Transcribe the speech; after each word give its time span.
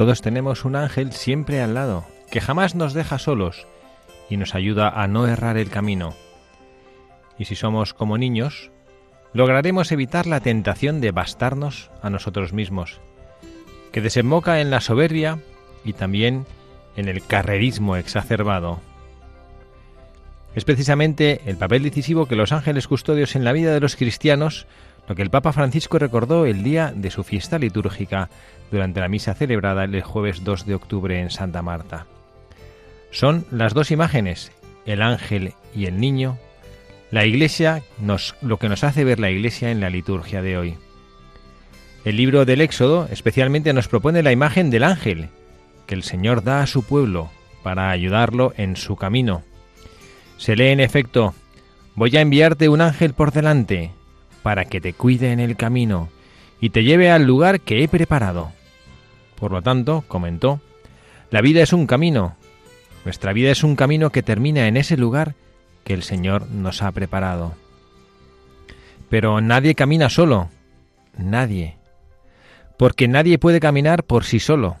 Todos 0.00 0.22
tenemos 0.22 0.64
un 0.64 0.76
ángel 0.76 1.12
siempre 1.12 1.60
al 1.60 1.74
lado, 1.74 2.06
que 2.30 2.40
jamás 2.40 2.74
nos 2.74 2.94
deja 2.94 3.18
solos 3.18 3.66
y 4.30 4.38
nos 4.38 4.54
ayuda 4.54 4.88
a 4.88 5.06
no 5.08 5.26
errar 5.26 5.58
el 5.58 5.68
camino. 5.68 6.14
Y 7.38 7.44
si 7.44 7.54
somos 7.54 7.92
como 7.92 8.16
niños, 8.16 8.70
lograremos 9.34 9.92
evitar 9.92 10.26
la 10.26 10.40
tentación 10.40 11.02
de 11.02 11.10
bastarnos 11.10 11.90
a 12.00 12.08
nosotros 12.08 12.54
mismos, 12.54 12.98
que 13.92 14.00
desemboca 14.00 14.62
en 14.62 14.70
la 14.70 14.80
soberbia 14.80 15.38
y 15.84 15.92
también 15.92 16.46
en 16.96 17.10
el 17.10 17.22
carrerismo 17.22 17.96
exacerbado. 17.96 18.80
Es 20.54 20.64
precisamente 20.64 21.40
el 21.46 21.56
papel 21.56 21.82
decisivo 21.82 22.26
que 22.26 22.36
los 22.36 22.52
ángeles 22.52 22.88
custodios 22.88 23.36
en 23.36 23.44
la 23.44 23.52
vida 23.52 23.72
de 23.72 23.80
los 23.80 23.96
cristianos 23.96 24.66
lo 25.08 25.16
que 25.16 25.22
el 25.22 25.30
Papa 25.30 25.52
Francisco 25.52 25.98
recordó 25.98 26.46
el 26.46 26.62
día 26.62 26.92
de 26.94 27.10
su 27.10 27.24
fiesta 27.24 27.58
litúrgica 27.58 28.28
durante 28.70 29.00
la 29.00 29.08
misa 29.08 29.34
celebrada 29.34 29.84
el 29.84 30.02
jueves 30.02 30.44
2 30.44 30.66
de 30.66 30.74
octubre 30.74 31.20
en 31.20 31.30
Santa 31.30 31.62
Marta. 31.62 32.06
Son 33.10 33.44
las 33.50 33.74
dos 33.74 33.90
imágenes, 33.90 34.52
el 34.86 35.02
ángel 35.02 35.54
y 35.74 35.86
el 35.86 35.98
niño, 35.98 36.38
la 37.10 37.26
iglesia 37.26 37.82
nos, 37.98 38.36
lo 38.40 38.58
que 38.58 38.68
nos 38.68 38.84
hace 38.84 39.02
ver 39.02 39.18
la 39.18 39.30
iglesia 39.30 39.72
en 39.72 39.80
la 39.80 39.90
liturgia 39.90 40.42
de 40.42 40.56
hoy. 40.56 40.76
El 42.04 42.16
libro 42.16 42.44
del 42.44 42.60
Éxodo 42.60 43.08
especialmente 43.10 43.72
nos 43.72 43.88
propone 43.88 44.22
la 44.22 44.30
imagen 44.30 44.70
del 44.70 44.84
ángel 44.84 45.28
que 45.86 45.96
el 45.96 46.04
Señor 46.04 46.44
da 46.44 46.62
a 46.62 46.68
su 46.68 46.84
pueblo 46.84 47.30
para 47.64 47.90
ayudarlo 47.90 48.54
en 48.56 48.76
su 48.76 48.94
camino. 48.94 49.42
Se 50.40 50.56
lee 50.56 50.68
en 50.68 50.80
efecto, 50.80 51.34
voy 51.94 52.16
a 52.16 52.22
enviarte 52.22 52.70
un 52.70 52.80
ángel 52.80 53.12
por 53.12 53.30
delante, 53.30 53.90
para 54.42 54.64
que 54.64 54.80
te 54.80 54.94
cuide 54.94 55.32
en 55.32 55.38
el 55.38 55.54
camino 55.54 56.08
y 56.62 56.70
te 56.70 56.82
lleve 56.82 57.10
al 57.10 57.26
lugar 57.26 57.60
que 57.60 57.84
he 57.84 57.88
preparado. 57.88 58.50
Por 59.38 59.52
lo 59.52 59.60
tanto, 59.60 60.02
comentó, 60.08 60.58
la 61.30 61.42
vida 61.42 61.62
es 61.62 61.74
un 61.74 61.86
camino. 61.86 62.36
Nuestra 63.04 63.34
vida 63.34 63.50
es 63.50 63.62
un 63.62 63.76
camino 63.76 64.08
que 64.08 64.22
termina 64.22 64.66
en 64.66 64.78
ese 64.78 64.96
lugar 64.96 65.34
que 65.84 65.92
el 65.92 66.02
Señor 66.02 66.48
nos 66.48 66.80
ha 66.80 66.90
preparado. 66.90 67.52
Pero 69.10 69.42
nadie 69.42 69.74
camina 69.74 70.08
solo, 70.08 70.48
nadie, 71.18 71.76
porque 72.78 73.08
nadie 73.08 73.38
puede 73.38 73.60
caminar 73.60 74.04
por 74.04 74.24
sí 74.24 74.40
solo. 74.40 74.78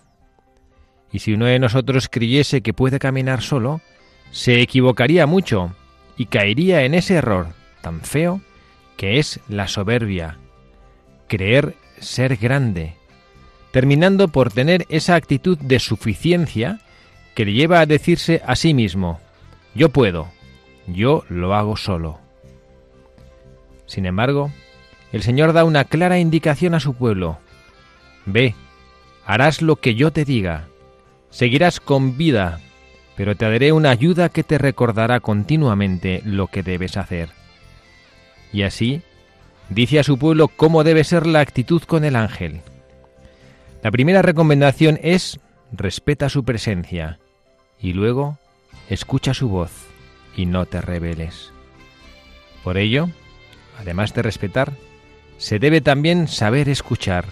Y 1.12 1.18
si 1.18 1.34
uno 1.34 1.44
de 1.44 1.58
nosotros 1.58 2.08
creyese 2.08 2.62
que 2.62 2.72
puede 2.72 2.98
caminar 2.98 3.42
solo, 3.42 3.82
se 4.30 4.60
equivocaría 4.60 5.26
mucho 5.26 5.74
y 6.16 6.26
caería 6.26 6.82
en 6.84 6.94
ese 6.94 7.14
error 7.14 7.48
tan 7.80 8.00
feo 8.00 8.40
que 8.96 9.18
es 9.18 9.40
la 9.48 9.68
soberbia, 9.68 10.36
creer 11.26 11.74
ser 11.98 12.36
grande, 12.36 12.94
terminando 13.72 14.28
por 14.28 14.52
tener 14.52 14.86
esa 14.88 15.14
actitud 15.14 15.58
de 15.58 15.78
suficiencia 15.78 16.80
que 17.34 17.44
le 17.44 17.52
lleva 17.52 17.80
a 17.80 17.86
decirse 17.86 18.42
a 18.44 18.56
sí 18.56 18.74
mismo, 18.74 19.20
yo 19.74 19.88
puedo, 19.88 20.28
yo 20.86 21.24
lo 21.28 21.54
hago 21.54 21.76
solo. 21.76 22.18
Sin 23.86 24.04
embargo, 24.06 24.52
el 25.12 25.22
Señor 25.22 25.52
da 25.52 25.64
una 25.64 25.84
clara 25.84 26.18
indicación 26.18 26.74
a 26.74 26.80
su 26.80 26.94
pueblo, 26.94 27.38
ve, 28.26 28.54
harás 29.24 29.62
lo 29.62 29.76
que 29.76 29.94
yo 29.94 30.10
te 30.12 30.24
diga, 30.24 30.68
seguirás 31.30 31.80
con 31.80 32.16
vida, 32.16 32.60
pero 33.16 33.34
te 33.36 33.44
daré 33.50 33.72
una 33.72 33.90
ayuda 33.90 34.28
que 34.28 34.44
te 34.44 34.58
recordará 34.58 35.20
continuamente 35.20 36.22
lo 36.24 36.46
que 36.46 36.62
debes 36.62 36.96
hacer 36.96 37.40
y 38.52 38.62
así 38.62 39.02
dice 39.68 39.98
a 39.98 40.04
su 40.04 40.18
pueblo 40.18 40.48
cómo 40.48 40.84
debe 40.84 41.04
ser 41.04 41.26
la 41.26 41.40
actitud 41.40 41.82
con 41.82 42.04
el 42.04 42.16
ángel. 42.16 42.60
La 43.82 43.90
primera 43.90 44.22
recomendación 44.22 44.98
es 45.02 45.38
respeta 45.72 46.28
su 46.28 46.44
presencia 46.44 47.18
y 47.80 47.92
luego 47.92 48.38
escucha 48.88 49.34
su 49.34 49.48
voz 49.48 49.70
y 50.36 50.46
no 50.46 50.66
te 50.66 50.80
rebeles. 50.80 51.52
Por 52.64 52.76
ello, 52.76 53.08
además 53.78 54.12
de 54.14 54.22
respetar, 54.22 54.72
se 55.38 55.58
debe 55.58 55.80
también 55.80 56.28
saber 56.28 56.68
escuchar 56.68 57.24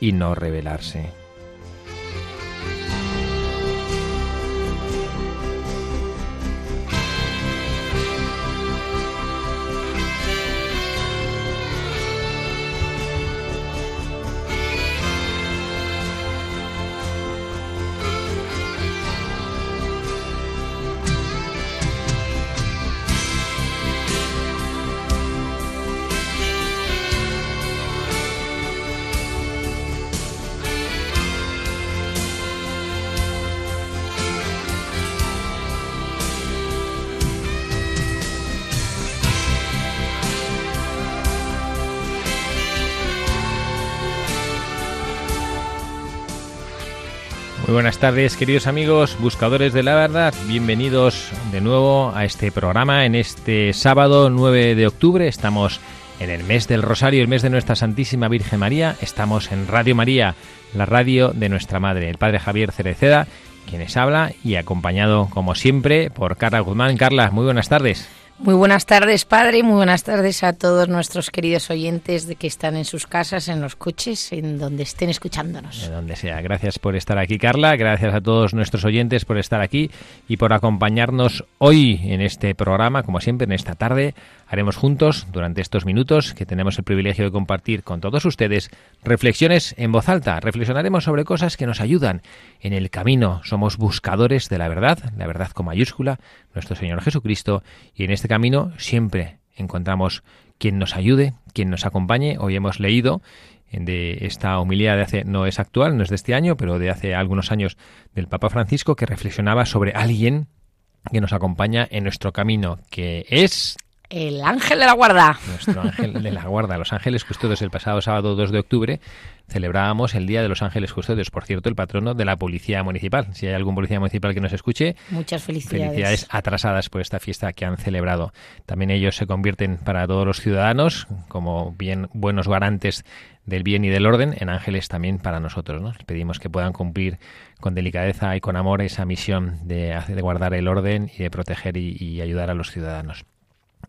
y 0.00 0.12
no 0.12 0.34
rebelarse. 0.34 1.23
Buenas 47.84 47.98
tardes, 47.98 48.38
queridos 48.38 48.66
amigos, 48.66 49.18
buscadores 49.20 49.74
de 49.74 49.82
la 49.82 49.94
verdad. 49.94 50.32
Bienvenidos 50.46 51.30
de 51.52 51.60
nuevo 51.60 52.12
a 52.14 52.24
este 52.24 52.50
programa 52.50 53.04
en 53.04 53.14
este 53.14 53.74
sábado 53.74 54.30
9 54.30 54.74
de 54.74 54.86
octubre. 54.86 55.28
Estamos 55.28 55.80
en 56.18 56.30
el 56.30 56.44
mes 56.44 56.66
del 56.66 56.80
Rosario, 56.80 57.20
el 57.20 57.28
mes 57.28 57.42
de 57.42 57.50
nuestra 57.50 57.76
Santísima 57.76 58.28
Virgen 58.28 58.58
María. 58.58 58.96
Estamos 59.02 59.52
en 59.52 59.68
Radio 59.68 59.94
María, 59.94 60.34
la 60.72 60.86
radio 60.86 61.32
de 61.34 61.50
nuestra 61.50 61.78
Madre, 61.78 62.08
el 62.08 62.16
Padre 62.16 62.38
Javier 62.38 62.72
Cereceda, 62.72 63.26
quienes 63.68 63.98
habla 63.98 64.32
y 64.42 64.54
acompañado, 64.54 65.28
como 65.28 65.54
siempre, 65.54 66.08
por 66.08 66.38
Carla 66.38 66.60
Guzmán. 66.60 66.96
Carla, 66.96 67.32
muy 67.32 67.44
buenas 67.44 67.68
tardes. 67.68 68.08
Muy 68.38 68.54
buenas 68.54 68.84
tardes, 68.84 69.24
padre. 69.24 69.62
Muy 69.62 69.76
buenas 69.76 70.02
tardes 70.02 70.42
a 70.42 70.52
todos 70.52 70.88
nuestros 70.88 71.30
queridos 71.30 71.70
oyentes 71.70 72.26
de 72.26 72.34
que 72.34 72.48
están 72.48 72.76
en 72.76 72.84
sus 72.84 73.06
casas, 73.06 73.46
en 73.46 73.60
los 73.60 73.76
coches, 73.76 74.32
en 74.32 74.58
donde 74.58 74.82
estén 74.82 75.08
escuchándonos. 75.08 75.82
De 75.82 75.94
donde 75.94 76.16
sea. 76.16 76.40
Gracias 76.40 76.80
por 76.80 76.96
estar 76.96 77.16
aquí, 77.16 77.38
Carla. 77.38 77.76
Gracias 77.76 78.12
a 78.12 78.20
todos 78.20 78.52
nuestros 78.52 78.84
oyentes 78.84 79.24
por 79.24 79.38
estar 79.38 79.60
aquí 79.60 79.88
y 80.26 80.36
por 80.36 80.52
acompañarnos 80.52 81.44
hoy 81.58 82.00
en 82.02 82.20
este 82.20 82.56
programa, 82.56 83.04
como 83.04 83.20
siempre, 83.20 83.44
en 83.44 83.52
esta 83.52 83.76
tarde, 83.76 84.14
Haremos 84.54 84.76
juntos, 84.76 85.26
durante 85.32 85.60
estos 85.60 85.84
minutos 85.84 86.32
que 86.32 86.46
tenemos 86.46 86.78
el 86.78 86.84
privilegio 86.84 87.24
de 87.24 87.32
compartir 87.32 87.82
con 87.82 88.00
todos 88.00 88.24
ustedes, 88.24 88.70
reflexiones 89.02 89.74
en 89.78 89.90
voz 89.90 90.08
alta. 90.08 90.38
Reflexionaremos 90.38 91.02
sobre 91.02 91.24
cosas 91.24 91.56
que 91.56 91.66
nos 91.66 91.80
ayudan 91.80 92.22
en 92.60 92.72
el 92.72 92.88
camino. 92.88 93.40
Somos 93.42 93.78
buscadores 93.78 94.48
de 94.48 94.58
la 94.58 94.68
verdad, 94.68 95.12
la 95.16 95.26
verdad 95.26 95.50
con 95.50 95.66
mayúscula, 95.66 96.20
nuestro 96.54 96.76
Señor 96.76 97.02
Jesucristo, 97.02 97.64
y 97.96 98.04
en 98.04 98.12
este 98.12 98.28
camino 98.28 98.70
siempre 98.78 99.38
encontramos 99.56 100.22
quien 100.56 100.78
nos 100.78 100.94
ayude, 100.94 101.34
quien 101.52 101.68
nos 101.68 101.84
acompañe. 101.84 102.36
Hoy 102.38 102.54
hemos 102.54 102.78
leído 102.78 103.22
de 103.72 104.18
esta 104.20 104.60
homilía 104.60 104.94
de 104.94 105.02
hace, 105.02 105.24
no 105.24 105.46
es 105.46 105.58
actual, 105.58 105.96
no 105.96 106.04
es 106.04 106.10
de 106.10 106.14
este 106.14 106.32
año, 106.32 106.56
pero 106.56 106.78
de 106.78 106.90
hace 106.90 107.16
algunos 107.16 107.50
años 107.50 107.76
del 108.14 108.28
Papa 108.28 108.50
Francisco, 108.50 108.94
que 108.94 109.04
reflexionaba 109.04 109.66
sobre 109.66 109.94
alguien 109.94 110.46
que 111.10 111.20
nos 111.20 111.32
acompaña 111.32 111.88
en 111.90 112.04
nuestro 112.04 112.32
camino, 112.32 112.78
que 112.88 113.26
es 113.28 113.76
el 114.14 114.44
ángel 114.44 114.78
de 114.78 114.86
la 114.86 114.92
guarda. 114.92 115.38
Nuestro 115.48 115.82
ángel 115.82 116.22
de 116.22 116.30
la 116.30 116.44
guarda, 116.44 116.78
los 116.78 116.92
ángeles 116.92 117.24
custodios. 117.24 117.60
El 117.62 117.70
pasado 117.70 118.00
sábado 118.00 118.36
2 118.36 118.52
de 118.52 118.58
octubre 118.60 119.00
celebrábamos 119.48 120.14
el 120.14 120.26
Día 120.26 120.40
de 120.40 120.48
los 120.48 120.62
Ángeles 120.62 120.92
Custodios, 120.92 121.30
por 121.30 121.44
cierto, 121.44 121.68
el 121.68 121.74
patrono 121.74 122.14
de 122.14 122.24
la 122.24 122.36
Policía 122.36 122.82
Municipal. 122.82 123.34
Si 123.34 123.46
hay 123.46 123.54
algún 123.54 123.74
policía 123.74 123.98
municipal 123.98 124.32
que 124.32 124.40
nos 124.40 124.52
escuche, 124.52 124.94
muchas 125.10 125.42
felicidades. 125.42 125.88
Felicidades 125.88 126.26
atrasadas 126.30 126.88
por 126.88 127.00
esta 127.00 127.18
fiesta 127.18 127.52
que 127.52 127.64
han 127.64 127.76
celebrado. 127.76 128.32
También 128.66 128.90
ellos 128.90 129.16
se 129.16 129.26
convierten 129.26 129.76
para 129.78 130.06
todos 130.06 130.24
los 130.26 130.40
ciudadanos 130.40 131.08
como 131.28 131.72
bien 131.72 132.08
buenos 132.12 132.46
garantes 132.48 133.04
del 133.44 133.64
bien 133.64 133.84
y 133.84 133.88
del 133.88 134.06
orden, 134.06 134.34
en 134.38 134.48
ángeles 134.48 134.88
también 134.88 135.18
para 135.18 135.40
nosotros. 135.40 135.82
¿no? 135.82 135.90
Les 135.90 136.04
pedimos 136.04 136.38
que 136.38 136.48
puedan 136.48 136.72
cumplir 136.72 137.18
con 137.60 137.74
delicadeza 137.74 138.36
y 138.36 138.40
con 138.40 138.56
amor 138.56 138.80
esa 138.80 139.04
misión 139.04 139.58
de, 139.64 140.00
de 140.06 140.22
guardar 140.22 140.54
el 140.54 140.68
orden 140.68 141.10
y 141.12 141.24
de 141.24 141.30
proteger 141.30 141.76
y 141.76 142.20
ayudar 142.20 142.48
a 142.48 142.54
los 142.54 142.70
ciudadanos. 142.70 143.26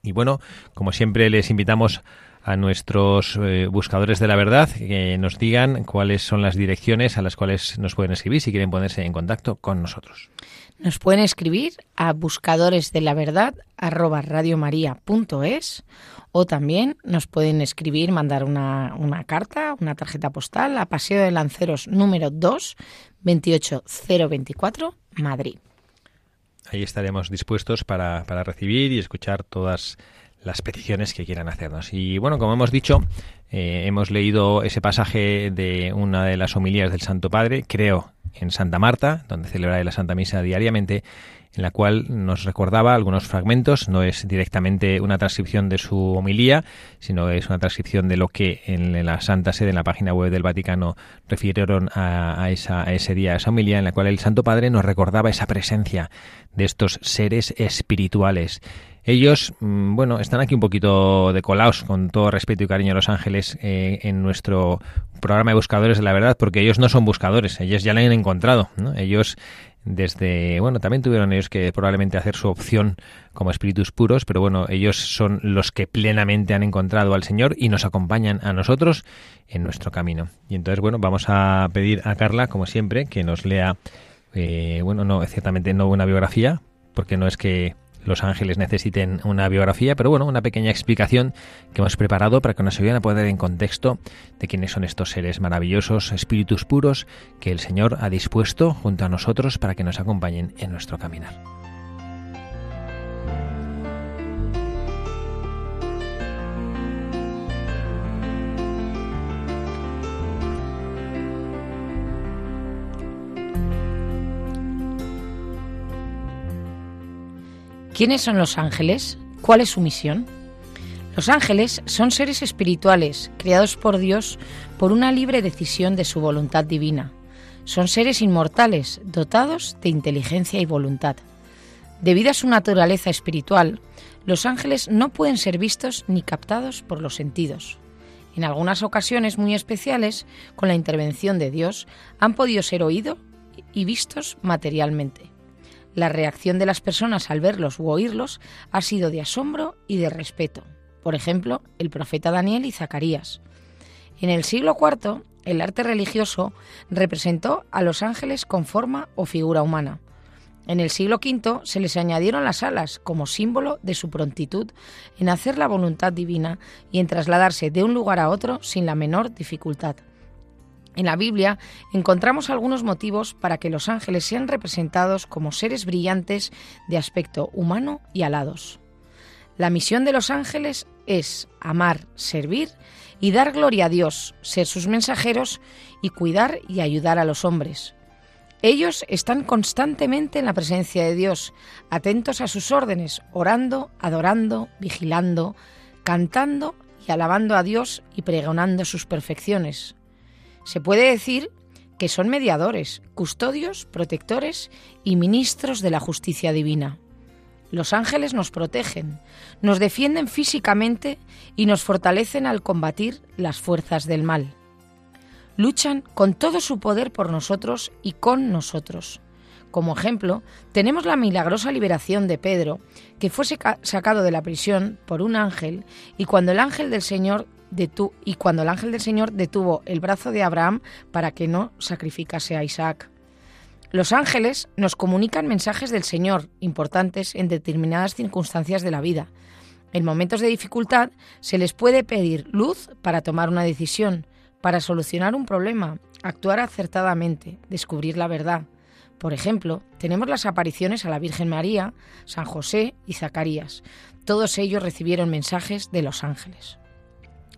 Y 0.05 0.11
bueno, 0.11 0.39
como 0.73 0.91
siempre 0.91 1.29
les 1.29 1.49
invitamos 1.49 2.01
a 2.45 2.55
nuestros 2.57 3.39
eh, 3.41 3.65
buscadores 3.65 4.19
de 4.19 4.27
la 4.27 4.35
verdad 4.35 4.69
que 4.69 5.17
nos 5.17 5.39
digan 5.39 5.83
cuáles 5.83 6.21
son 6.21 6.43
las 6.43 6.55
direcciones 6.55 7.17
a 7.17 7.23
las 7.23 7.35
cuales 7.35 7.79
nos 7.79 7.95
pueden 7.95 8.11
escribir 8.11 8.39
si 8.39 8.51
quieren 8.51 8.69
ponerse 8.69 9.03
en 9.03 9.13
contacto 9.13 9.55
con 9.55 9.81
nosotros. 9.81 10.29
Nos 10.77 10.99
pueden 10.99 11.21
escribir 11.21 11.73
a 11.95 12.13
buscadores 12.13 12.91
de 12.91 13.01
la 13.01 13.15
verdad 13.15 13.55
radiomaria.es 13.79 15.85
o 16.31 16.45
también 16.45 16.97
nos 17.03 17.25
pueden 17.25 17.61
escribir, 17.61 18.11
mandar 18.11 18.43
una, 18.43 18.93
una, 18.95 19.23
carta, 19.23 19.75
una 19.79 19.95
tarjeta 19.95 20.29
postal 20.29 20.77
a 20.77 20.85
Paseo 20.85 21.23
de 21.23 21.31
Lanceros 21.31 21.87
número 21.87 22.29
2, 22.29 22.75
28024, 23.23 24.93
Madrid. 25.15 25.57
Ahí 26.71 26.83
estaremos 26.83 27.29
dispuestos 27.29 27.83
para, 27.83 28.23
para 28.25 28.43
recibir 28.43 28.91
y 28.91 28.99
escuchar 28.99 29.43
todas 29.43 29.97
las 30.43 30.61
peticiones 30.61 31.13
que 31.13 31.25
quieran 31.25 31.49
hacernos. 31.49 31.91
Y 31.91 32.17
bueno, 32.17 32.37
como 32.37 32.53
hemos 32.53 32.71
dicho, 32.71 33.03
eh, 33.51 33.83
hemos 33.85 34.11
leído 34.11 34.63
ese 34.63 34.81
pasaje 34.81 35.51
de 35.51 35.91
una 35.93 36.25
de 36.25 36.37
las 36.37 36.55
homilías 36.55 36.91
del 36.91 37.01
Santo 37.01 37.29
Padre, 37.29 37.63
creo, 37.67 38.11
en 38.33 38.51
Santa 38.51 38.79
Marta, 38.79 39.25
donde 39.27 39.49
celebra 39.49 39.83
la 39.83 39.91
Santa 39.91 40.15
Misa 40.15 40.41
diariamente, 40.41 41.03
en 41.55 41.61
la 41.63 41.71
cual 41.71 42.05
nos 42.09 42.43
recordaba 42.43 42.95
algunos 42.95 43.27
fragmentos. 43.27 43.89
No 43.89 44.03
es 44.03 44.27
directamente 44.27 45.01
una 45.01 45.17
transcripción 45.17 45.69
de 45.69 45.77
su 45.77 46.13
homilía, 46.13 46.63
sino 46.99 47.29
es 47.29 47.47
una 47.47 47.59
transcripción 47.59 48.07
de 48.07 48.17
lo 48.17 48.27
que 48.27 48.61
en 48.65 49.05
la 49.05 49.21
Santa 49.21 49.53
Sede, 49.53 49.69
en 49.69 49.75
la 49.75 49.83
página 49.83 50.13
web 50.13 50.31
del 50.31 50.43
Vaticano, 50.43 50.95
refirieron 51.27 51.89
a, 51.93 52.49
esa, 52.49 52.83
ese 52.83 53.15
día, 53.15 53.33
a 53.33 53.35
esa 53.37 53.49
homilía, 53.49 53.79
en 53.79 53.85
la 53.85 53.91
cual 53.91 54.07
el 54.07 54.19
Santo 54.19 54.43
Padre 54.43 54.69
nos 54.69 54.85
recordaba 54.85 55.29
esa 55.29 55.47
presencia 55.47 56.09
de 56.55 56.65
estos 56.65 56.99
seres 57.01 57.53
espirituales. 57.57 58.61
Ellos, 59.07 59.53
mm, 59.59 59.95
bueno, 59.95 60.19
están 60.19 60.41
aquí 60.41 60.55
un 60.55 60.59
poquito 60.59 61.31
decolados, 61.31 61.83
con 61.83 62.09
todo 62.09 62.31
respeto 62.31 62.63
y 62.63 62.67
cariño 62.67 62.93
a 62.93 62.95
los 62.95 63.07
ángeles, 63.07 63.57
eh, 63.61 63.99
en 64.01 64.23
nuestro 64.23 64.79
programa 65.21 65.51
de 65.51 65.55
buscadores 65.55 65.97
de 65.97 66.03
la 66.03 66.11
verdad, 66.11 66.35
porque 66.37 66.61
ellos 66.61 66.79
no 66.79 66.89
son 66.89 67.05
buscadores, 67.05 67.61
ellos 67.61 67.83
ya 67.83 67.93
la 67.93 68.01
han 68.01 68.11
encontrado. 68.11 68.69
¿no? 68.77 68.95
Ellos 68.95 69.37
desde, 69.85 70.59
bueno, 70.59 70.79
también 70.79 71.03
tuvieron 71.03 71.31
ellos 71.31 71.47
que 71.47 71.71
probablemente 71.71 72.17
hacer 72.17 72.35
su 72.35 72.49
opción 72.49 72.97
como 73.33 73.51
espíritus 73.51 73.91
puros, 73.91 74.25
pero 74.25 74.41
bueno, 74.41 74.65
ellos 74.67 74.97
son 74.97 75.39
los 75.43 75.71
que 75.71 75.85
plenamente 75.85 76.55
han 76.55 76.63
encontrado 76.63 77.13
al 77.13 77.23
Señor 77.23 77.55
y 77.57 77.69
nos 77.69 77.85
acompañan 77.85 78.39
a 78.43 78.51
nosotros 78.51 79.05
en 79.47 79.63
nuestro 79.63 79.91
camino. 79.91 80.27
Y 80.49 80.55
entonces, 80.55 80.79
bueno, 80.79 80.97
vamos 80.99 81.25
a 81.27 81.69
pedir 81.71 82.01
a 82.03 82.15
Carla, 82.15 82.47
como 82.47 82.65
siempre, 82.65 83.05
que 83.05 83.23
nos 83.23 83.45
lea, 83.45 83.77
eh, 84.33 84.81
bueno, 84.83 85.05
no, 85.05 85.23
ciertamente 85.25 85.73
no 85.73 85.87
una 85.87 86.05
biografía, 86.05 86.61
porque 86.95 87.15
no 87.15 87.27
es 87.27 87.37
que 87.37 87.75
los 88.05 88.23
ángeles 88.23 88.57
necesiten 88.57 89.19
una 89.23 89.49
biografía, 89.49 89.95
pero 89.95 90.09
bueno, 90.09 90.25
una 90.25 90.41
pequeña 90.41 90.71
explicación 90.71 91.33
que 91.73 91.81
hemos 91.81 91.97
preparado 91.97 92.41
para 92.41 92.53
que 92.53 92.63
nos 92.63 92.77
ayuden 92.79 92.95
a 92.95 93.01
poner 93.01 93.25
en 93.25 93.37
contexto 93.37 93.99
de 94.39 94.47
quiénes 94.47 94.71
son 94.71 94.83
estos 94.83 95.11
seres 95.11 95.39
maravillosos, 95.39 96.11
espíritus 96.11 96.65
puros, 96.65 97.07
que 97.39 97.51
el 97.51 97.59
Señor 97.59 97.97
ha 98.01 98.09
dispuesto 98.09 98.73
junto 98.73 99.05
a 99.05 99.09
nosotros 99.09 99.57
para 99.57 99.75
que 99.75 99.83
nos 99.83 99.99
acompañen 99.99 100.53
en 100.57 100.71
nuestro 100.71 100.97
caminar. 100.97 101.54
¿Quiénes 117.95 118.23
son 118.23 118.37
los 118.37 118.57
ángeles? 118.57 119.17
¿Cuál 119.39 119.61
es 119.61 119.69
su 119.69 119.79
misión? 119.79 120.25
Los 121.15 121.29
ángeles 121.29 121.81
son 121.85 122.11
seres 122.11 122.41
espirituales 122.41 123.31
creados 123.37 123.77
por 123.77 123.99
Dios 123.99 124.37
por 124.77 124.91
una 124.91 125.13
libre 125.13 125.41
decisión 125.41 125.95
de 125.95 126.03
su 126.03 126.19
voluntad 126.19 126.65
divina. 126.65 127.13
Son 127.63 127.87
seres 127.87 128.21
inmortales, 128.21 128.99
dotados 129.05 129.77
de 129.81 129.87
inteligencia 129.87 130.59
y 130.59 130.65
voluntad. 130.65 131.15
Debido 132.01 132.31
a 132.31 132.33
su 132.33 132.49
naturaleza 132.49 133.09
espiritual, 133.09 133.79
los 134.25 134.45
ángeles 134.45 134.89
no 134.89 135.07
pueden 135.07 135.37
ser 135.37 135.57
vistos 135.57 136.03
ni 136.09 136.21
captados 136.21 136.81
por 136.81 136.99
los 136.99 137.15
sentidos. 137.15 137.77
En 138.35 138.43
algunas 138.43 138.83
ocasiones 138.83 139.37
muy 139.37 139.55
especiales, 139.55 140.25
con 140.57 140.67
la 140.67 140.75
intervención 140.75 141.39
de 141.39 141.49
Dios, 141.49 141.87
han 142.19 142.33
podido 142.33 142.61
ser 142.61 142.83
oídos 142.83 143.19
y 143.71 143.85
vistos 143.85 144.37
materialmente. 144.41 145.34
La 145.95 146.09
reacción 146.09 146.59
de 146.59 146.65
las 146.65 146.81
personas 146.81 147.31
al 147.31 147.39
verlos 147.39 147.79
u 147.79 147.89
oírlos 147.89 148.41
ha 148.69 148.81
sido 148.81 149.09
de 149.09 149.21
asombro 149.21 149.77
y 149.87 149.97
de 149.97 150.09
respeto. 150.09 150.63
Por 151.01 151.15
ejemplo, 151.15 151.61
el 151.79 151.89
profeta 151.89 152.31
Daniel 152.31 152.65
y 152.65 152.73
Zacarías. 152.73 153.41
En 154.19 154.29
el 154.29 154.43
siglo 154.43 154.75
IV, 154.79 155.23
el 155.45 155.61
arte 155.61 155.83
religioso 155.83 156.51
representó 156.89 157.63
a 157.71 157.81
los 157.81 158.03
ángeles 158.03 158.45
con 158.45 158.65
forma 158.65 159.07
o 159.15 159.25
figura 159.25 159.61
humana. 159.61 159.99
En 160.67 160.79
el 160.79 160.89
siglo 160.89 161.19
V 161.23 161.61
se 161.63 161.79
les 161.79 161.95
añadieron 161.95 162.43
las 162.43 162.63
alas 162.63 162.99
como 162.99 163.25
símbolo 163.25 163.79
de 163.83 163.93
su 163.93 164.09
prontitud 164.09 164.71
en 165.17 165.29
hacer 165.29 165.57
la 165.57 165.67
voluntad 165.67 166.11
divina 166.11 166.59
y 166.91 166.99
en 166.99 167.07
trasladarse 167.07 167.69
de 167.69 167.83
un 167.83 167.93
lugar 167.93 168.19
a 168.19 168.29
otro 168.29 168.61
sin 168.63 168.85
la 168.85 168.95
menor 168.95 169.33
dificultad. 169.33 169.95
En 170.95 171.05
la 171.05 171.15
Biblia 171.15 171.59
encontramos 171.93 172.49
algunos 172.49 172.83
motivos 172.83 173.33
para 173.33 173.57
que 173.57 173.69
los 173.69 173.89
ángeles 173.89 174.25
sean 174.25 174.47
representados 174.47 175.27
como 175.27 175.51
seres 175.51 175.85
brillantes 175.85 176.51
de 176.87 176.97
aspecto 176.97 177.49
humano 177.53 178.01
y 178.13 178.23
alados. 178.23 178.79
La 179.57 179.69
misión 179.69 180.05
de 180.05 180.11
los 180.11 180.29
ángeles 180.29 180.87
es 181.07 181.47
amar, 181.61 182.07
servir 182.15 182.69
y 183.19 183.31
dar 183.31 183.51
gloria 183.51 183.85
a 183.85 183.89
Dios, 183.89 184.35
ser 184.41 184.65
sus 184.65 184.87
mensajeros 184.87 185.61
y 186.01 186.09
cuidar 186.09 186.59
y 186.67 186.81
ayudar 186.81 187.19
a 187.19 187.25
los 187.25 187.45
hombres. 187.45 187.95
Ellos 188.61 189.05
están 189.07 189.43
constantemente 189.43 190.39
en 190.39 190.45
la 190.45 190.53
presencia 190.53 191.03
de 191.03 191.15
Dios, 191.15 191.53
atentos 191.89 192.41
a 192.41 192.47
sus 192.47 192.71
órdenes, 192.71 193.21
orando, 193.31 193.91
adorando, 193.99 194.69
vigilando, 194.79 195.55
cantando 196.03 196.75
y 197.07 197.11
alabando 197.11 197.55
a 197.55 197.63
Dios 197.63 198.01
y 198.15 198.23
pregonando 198.23 198.83
sus 198.83 199.05
perfecciones, 199.05 199.94
se 200.65 200.81
puede 200.81 201.09
decir 201.09 201.51
que 201.97 202.09
son 202.09 202.27
mediadores, 202.27 203.01
custodios, 203.13 203.85
protectores 203.85 204.69
y 205.05 205.15
ministros 205.15 205.81
de 205.81 205.91
la 205.91 206.01
justicia 206.01 206.51
divina. 206.51 206.97
Los 207.71 207.93
ángeles 207.93 208.33
nos 208.33 208.51
protegen, 208.51 209.19
nos 209.61 209.79
defienden 209.79 210.27
físicamente 210.27 211.17
y 211.55 211.65
nos 211.65 211.83
fortalecen 211.83 212.45
al 212.45 212.61
combatir 212.61 213.21
las 213.37 213.61
fuerzas 213.61 214.05
del 214.05 214.23
mal. 214.23 214.53
Luchan 215.57 216.03
con 216.13 216.33
todo 216.33 216.59
su 216.59 216.79
poder 216.79 217.11
por 217.11 217.31
nosotros 217.31 217.91
y 218.01 218.11
con 218.11 218.51
nosotros. 218.51 219.21
Como 219.71 219.93
ejemplo, 219.97 220.41
tenemos 220.71 221.05
la 221.05 221.15
milagrosa 221.15 221.71
liberación 221.71 222.27
de 222.27 222.37
Pedro, 222.37 222.79
que 223.19 223.29
fue 223.29 223.45
sacado 223.45 224.23
de 224.23 224.31
la 224.31 224.41
prisión 224.41 224.99
por 225.05 225.21
un 225.21 225.35
ángel 225.35 225.85
y 226.17 226.25
cuando 226.25 226.51
el 226.51 226.59
ángel 226.59 226.89
del 226.89 227.01
Señor 227.01 227.47
y 228.23 228.35
cuando 228.35 228.61
el 228.61 228.69
ángel 228.69 228.91
del 228.91 229.01
Señor 229.01 229.31
detuvo 229.31 229.81
el 229.85 229.99
brazo 229.99 230.31
de 230.31 230.43
Abraham 230.43 230.81
para 231.11 231.31
que 231.31 231.47
no 231.47 231.71
sacrificase 231.77 232.55
a 232.55 232.63
Isaac. 232.63 233.09
Los 233.91 234.11
ángeles 234.11 234.67
nos 234.75 234.95
comunican 234.95 235.47
mensajes 235.47 235.89
del 235.89 236.03
Señor 236.03 236.49
importantes 236.59 237.35
en 237.35 237.47
determinadas 237.47 238.15
circunstancias 238.15 238.81
de 238.81 238.91
la 238.91 239.01
vida. 239.01 239.27
En 239.93 240.03
momentos 240.03 240.41
de 240.41 240.47
dificultad 240.47 241.11
se 241.39 241.57
les 241.57 241.73
puede 241.73 242.03
pedir 242.03 242.47
luz 242.51 242.89
para 243.01 243.21
tomar 243.21 243.49
una 243.49 243.63
decisión, 243.63 244.27
para 244.61 244.81
solucionar 244.81 245.35
un 245.35 245.45
problema, 245.45 245.99
actuar 246.23 246.59
acertadamente, 246.59 247.59
descubrir 247.69 248.17
la 248.17 248.27
verdad. 248.27 248.63
Por 249.17 249.31
ejemplo, 249.31 249.81
tenemos 249.97 250.27
las 250.27 250.45
apariciones 250.45 251.05
a 251.05 251.09
la 251.09 251.19
Virgen 251.19 251.47
María, 251.47 251.93
San 252.25 252.45
José 252.45 252.95
y 253.05 253.13
Zacarías. 253.13 253.83
Todos 254.25 254.57
ellos 254.57 254.83
recibieron 254.83 255.29
mensajes 255.29 255.91
de 255.91 256.01
los 256.01 256.23
ángeles. 256.23 256.79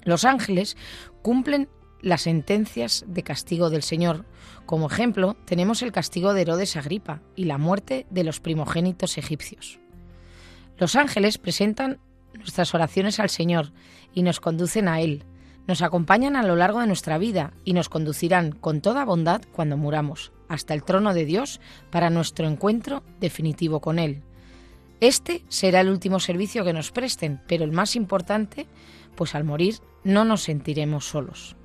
Los 0.03 0.25
ángeles 0.25 0.77
cumplen 1.21 1.69
las 2.01 2.21
sentencias 2.21 3.05
de 3.07 3.23
castigo 3.23 3.69
del 3.69 3.83
Señor. 3.83 4.25
Como 4.65 4.87
ejemplo, 4.87 5.35
tenemos 5.45 5.81
el 5.81 5.91
castigo 5.91 6.33
de 6.33 6.41
Herodes 6.41 6.75
Agripa 6.75 7.21
y 7.35 7.45
la 7.45 7.57
muerte 7.57 8.05
de 8.09 8.23
los 8.23 8.39
primogénitos 8.39 9.17
egipcios. 9.17 9.79
Los 10.77 10.95
ángeles 10.95 11.37
presentan 11.37 11.99
nuestras 12.37 12.73
oraciones 12.75 13.19
al 13.19 13.29
Señor 13.29 13.71
y 14.13 14.21
nos 14.21 14.39
conducen 14.39 14.87
a 14.87 15.01
Él. 15.01 15.23
Nos 15.67 15.81
acompañan 15.81 16.35
a 16.35 16.43
lo 16.43 16.55
largo 16.55 16.79
de 16.79 16.87
nuestra 16.87 17.17
vida 17.17 17.53
y 17.65 17.73
nos 17.73 17.89
conducirán 17.89 18.51
con 18.51 18.81
toda 18.81 19.03
bondad 19.03 19.41
cuando 19.51 19.75
muramos, 19.75 20.31
hasta 20.47 20.73
el 20.73 20.83
trono 20.83 21.13
de 21.13 21.25
Dios 21.25 21.59
para 21.89 22.09
nuestro 22.09 22.47
encuentro 22.47 23.03
definitivo 23.19 23.81
con 23.81 23.99
Él. 23.99 24.21
Este 24.99 25.43
será 25.49 25.81
el 25.81 25.89
último 25.89 26.19
servicio 26.19 26.63
que 26.63 26.73
nos 26.73 26.91
presten, 26.91 27.41
pero 27.47 27.63
el 27.65 27.71
más 27.71 27.95
importante, 27.95 28.65
pues 29.17 29.35
al 29.35 29.43
morir 29.43 29.75
no 30.05 30.23
nos 30.23 30.43
sentiremos 30.43 31.05
solos. 31.05 31.57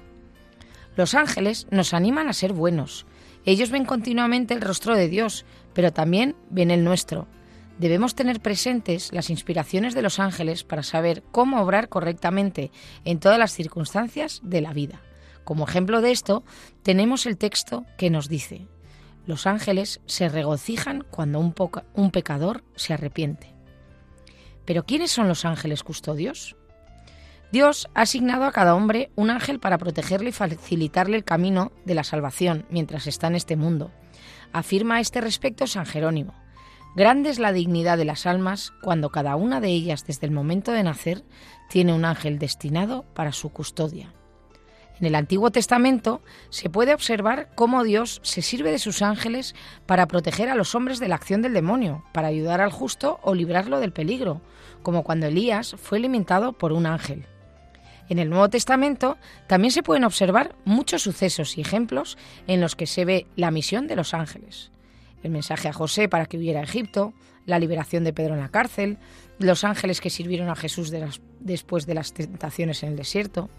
Los 0.96 1.14
ángeles 1.14 1.68
nos 1.70 1.94
animan 1.94 2.28
a 2.28 2.32
ser 2.32 2.52
buenos. 2.52 3.06
Ellos 3.44 3.70
ven 3.70 3.84
continuamente 3.84 4.54
el 4.54 4.60
rostro 4.60 4.96
de 4.96 5.08
Dios, 5.08 5.44
pero 5.72 5.92
también 5.92 6.34
ven 6.50 6.72
el 6.72 6.82
nuestro. 6.82 7.28
Debemos 7.78 8.14
tener 8.14 8.40
presentes 8.40 9.12
las 9.12 9.30
inspiraciones 9.30 9.94
de 9.94 10.02
los 10.02 10.18
ángeles 10.18 10.64
para 10.64 10.82
saber 10.82 11.22
cómo 11.30 11.62
obrar 11.62 11.88
correctamente 11.88 12.70
en 13.04 13.20
todas 13.20 13.38
las 13.38 13.52
circunstancias 13.52 14.40
de 14.42 14.60
la 14.60 14.72
vida. 14.72 15.00
Como 15.44 15.64
ejemplo 15.64 16.00
de 16.00 16.10
esto, 16.10 16.44
tenemos 16.82 17.26
el 17.26 17.38
texto 17.38 17.84
que 17.96 18.10
nos 18.10 18.28
dice, 18.28 18.68
los 19.26 19.46
ángeles 19.46 20.00
se 20.06 20.28
regocijan 20.28 21.04
cuando 21.10 21.38
un, 21.38 21.54
un 21.94 22.10
pecador 22.10 22.64
se 22.74 22.92
arrepiente. 22.92 23.54
Pero 24.64 24.84
¿quiénes 24.84 25.10
son 25.10 25.28
los 25.28 25.44
ángeles 25.44 25.82
custodios? 25.82 26.56
Dios 27.52 27.86
ha 27.92 28.00
asignado 28.00 28.44
a 28.44 28.50
cada 28.50 28.74
hombre 28.74 29.10
un 29.14 29.28
ángel 29.28 29.60
para 29.60 29.76
protegerle 29.76 30.30
y 30.30 30.32
facilitarle 30.32 31.18
el 31.18 31.24
camino 31.24 31.70
de 31.84 31.94
la 31.94 32.02
salvación 32.02 32.64
mientras 32.70 33.06
está 33.06 33.26
en 33.26 33.34
este 33.34 33.56
mundo. 33.56 33.90
Afirma 34.54 34.96
a 34.96 35.00
este 35.00 35.20
respecto 35.20 35.66
San 35.66 35.84
Jerónimo. 35.84 36.32
Grande 36.96 37.28
es 37.28 37.38
la 37.38 37.52
dignidad 37.52 37.98
de 37.98 38.06
las 38.06 38.24
almas 38.24 38.72
cuando 38.82 39.10
cada 39.10 39.36
una 39.36 39.60
de 39.60 39.68
ellas 39.68 40.06
desde 40.06 40.26
el 40.26 40.32
momento 40.32 40.72
de 40.72 40.82
nacer 40.82 41.24
tiene 41.68 41.92
un 41.92 42.06
ángel 42.06 42.38
destinado 42.38 43.04
para 43.12 43.32
su 43.32 43.50
custodia. 43.50 44.14
En 44.98 45.06
el 45.06 45.14
Antiguo 45.14 45.50
Testamento 45.50 46.22
se 46.48 46.70
puede 46.70 46.94
observar 46.94 47.50
cómo 47.54 47.84
Dios 47.84 48.20
se 48.22 48.40
sirve 48.40 48.70
de 48.70 48.78
sus 48.78 49.02
ángeles 49.02 49.54
para 49.84 50.08
proteger 50.08 50.48
a 50.48 50.54
los 50.54 50.74
hombres 50.74 51.00
de 51.00 51.08
la 51.08 51.16
acción 51.16 51.42
del 51.42 51.52
demonio, 51.52 52.02
para 52.14 52.28
ayudar 52.28 52.62
al 52.62 52.70
justo 52.70 53.20
o 53.22 53.34
librarlo 53.34 53.78
del 53.78 53.92
peligro, 53.92 54.40
como 54.82 55.02
cuando 55.02 55.26
Elías 55.26 55.76
fue 55.78 55.98
alimentado 55.98 56.54
por 56.54 56.72
un 56.72 56.86
ángel. 56.86 57.26
En 58.08 58.18
el 58.18 58.28
Nuevo 58.28 58.48
Testamento 58.48 59.16
también 59.46 59.72
se 59.72 59.82
pueden 59.82 60.04
observar 60.04 60.54
muchos 60.64 61.02
sucesos 61.02 61.56
y 61.56 61.60
ejemplos 61.60 62.18
en 62.46 62.60
los 62.60 62.76
que 62.76 62.86
se 62.86 63.04
ve 63.04 63.26
la 63.36 63.50
misión 63.50 63.86
de 63.86 63.96
los 63.96 64.14
ángeles. 64.14 64.70
El 65.22 65.30
mensaje 65.30 65.68
a 65.68 65.72
José 65.72 66.08
para 66.08 66.26
que 66.26 66.36
huyera 66.36 66.60
a 66.60 66.64
Egipto, 66.64 67.14
la 67.46 67.58
liberación 67.58 68.04
de 68.04 68.12
Pedro 68.12 68.34
en 68.34 68.40
la 68.40 68.50
cárcel, 68.50 68.98
los 69.38 69.64
ángeles 69.64 70.00
que 70.00 70.10
sirvieron 70.10 70.48
a 70.48 70.56
Jesús 70.56 70.92
después 71.40 71.86
de 71.86 71.94
las 71.94 72.12
tentaciones 72.12 72.82
en 72.82 72.90
el 72.90 72.96
desierto. 72.96 73.50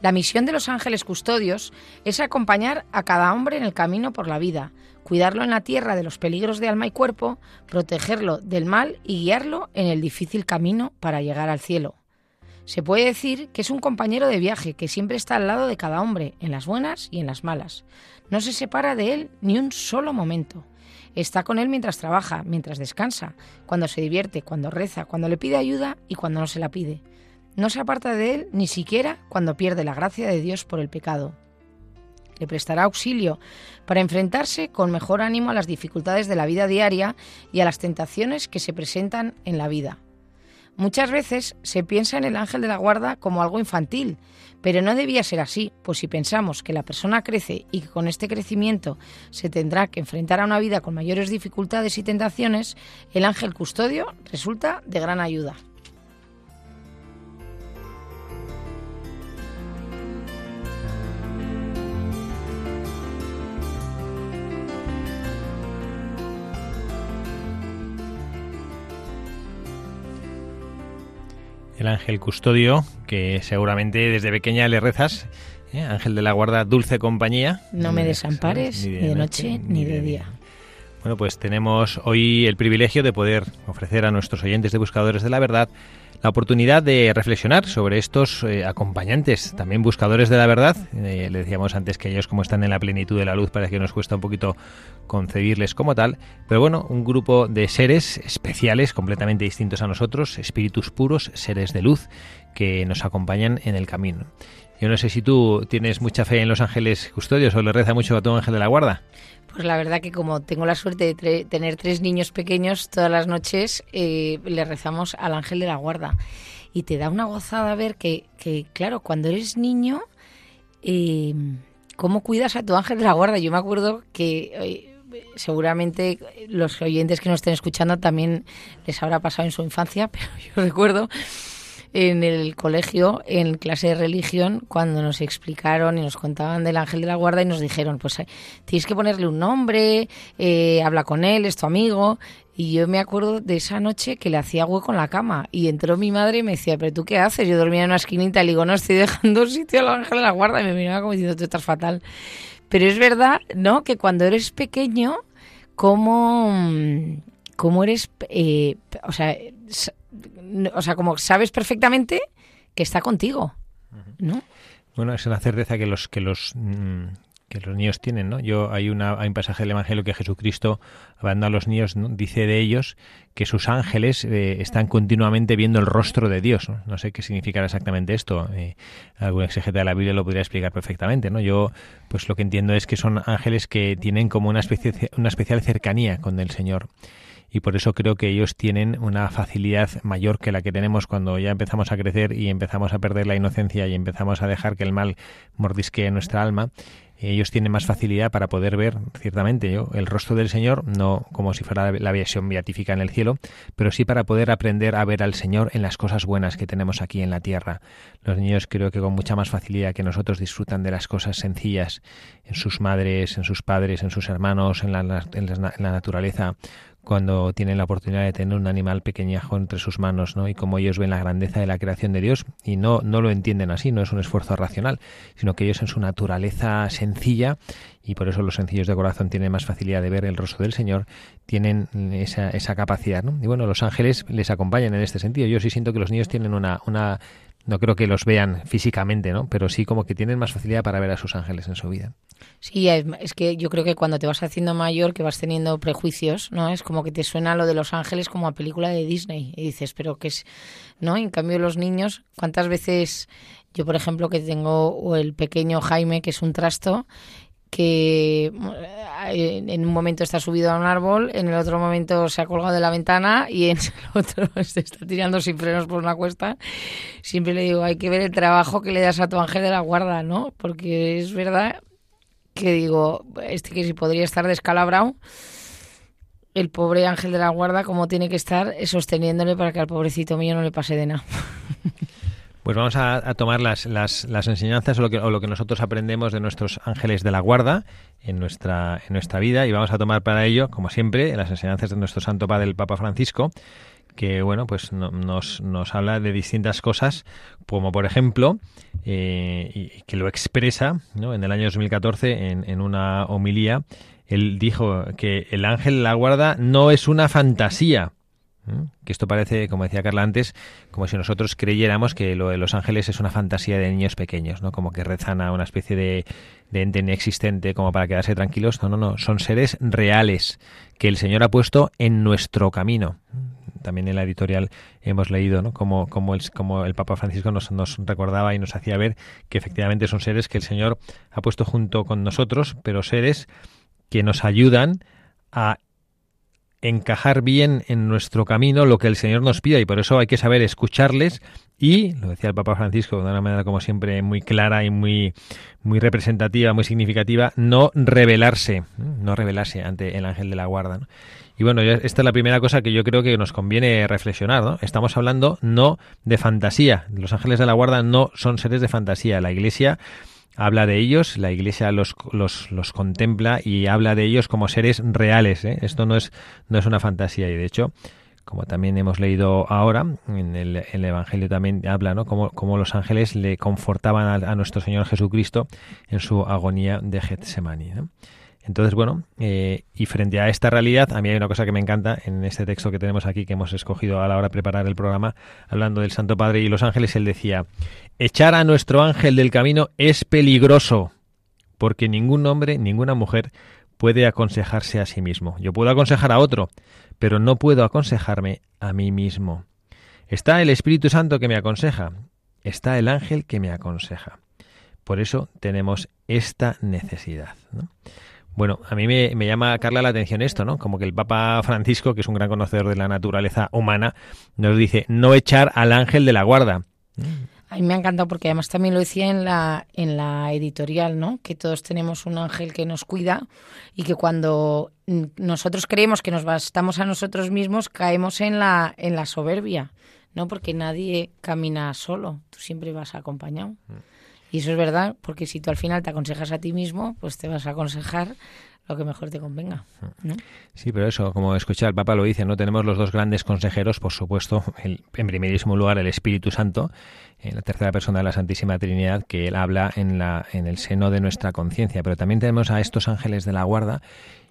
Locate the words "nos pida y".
339.42-339.84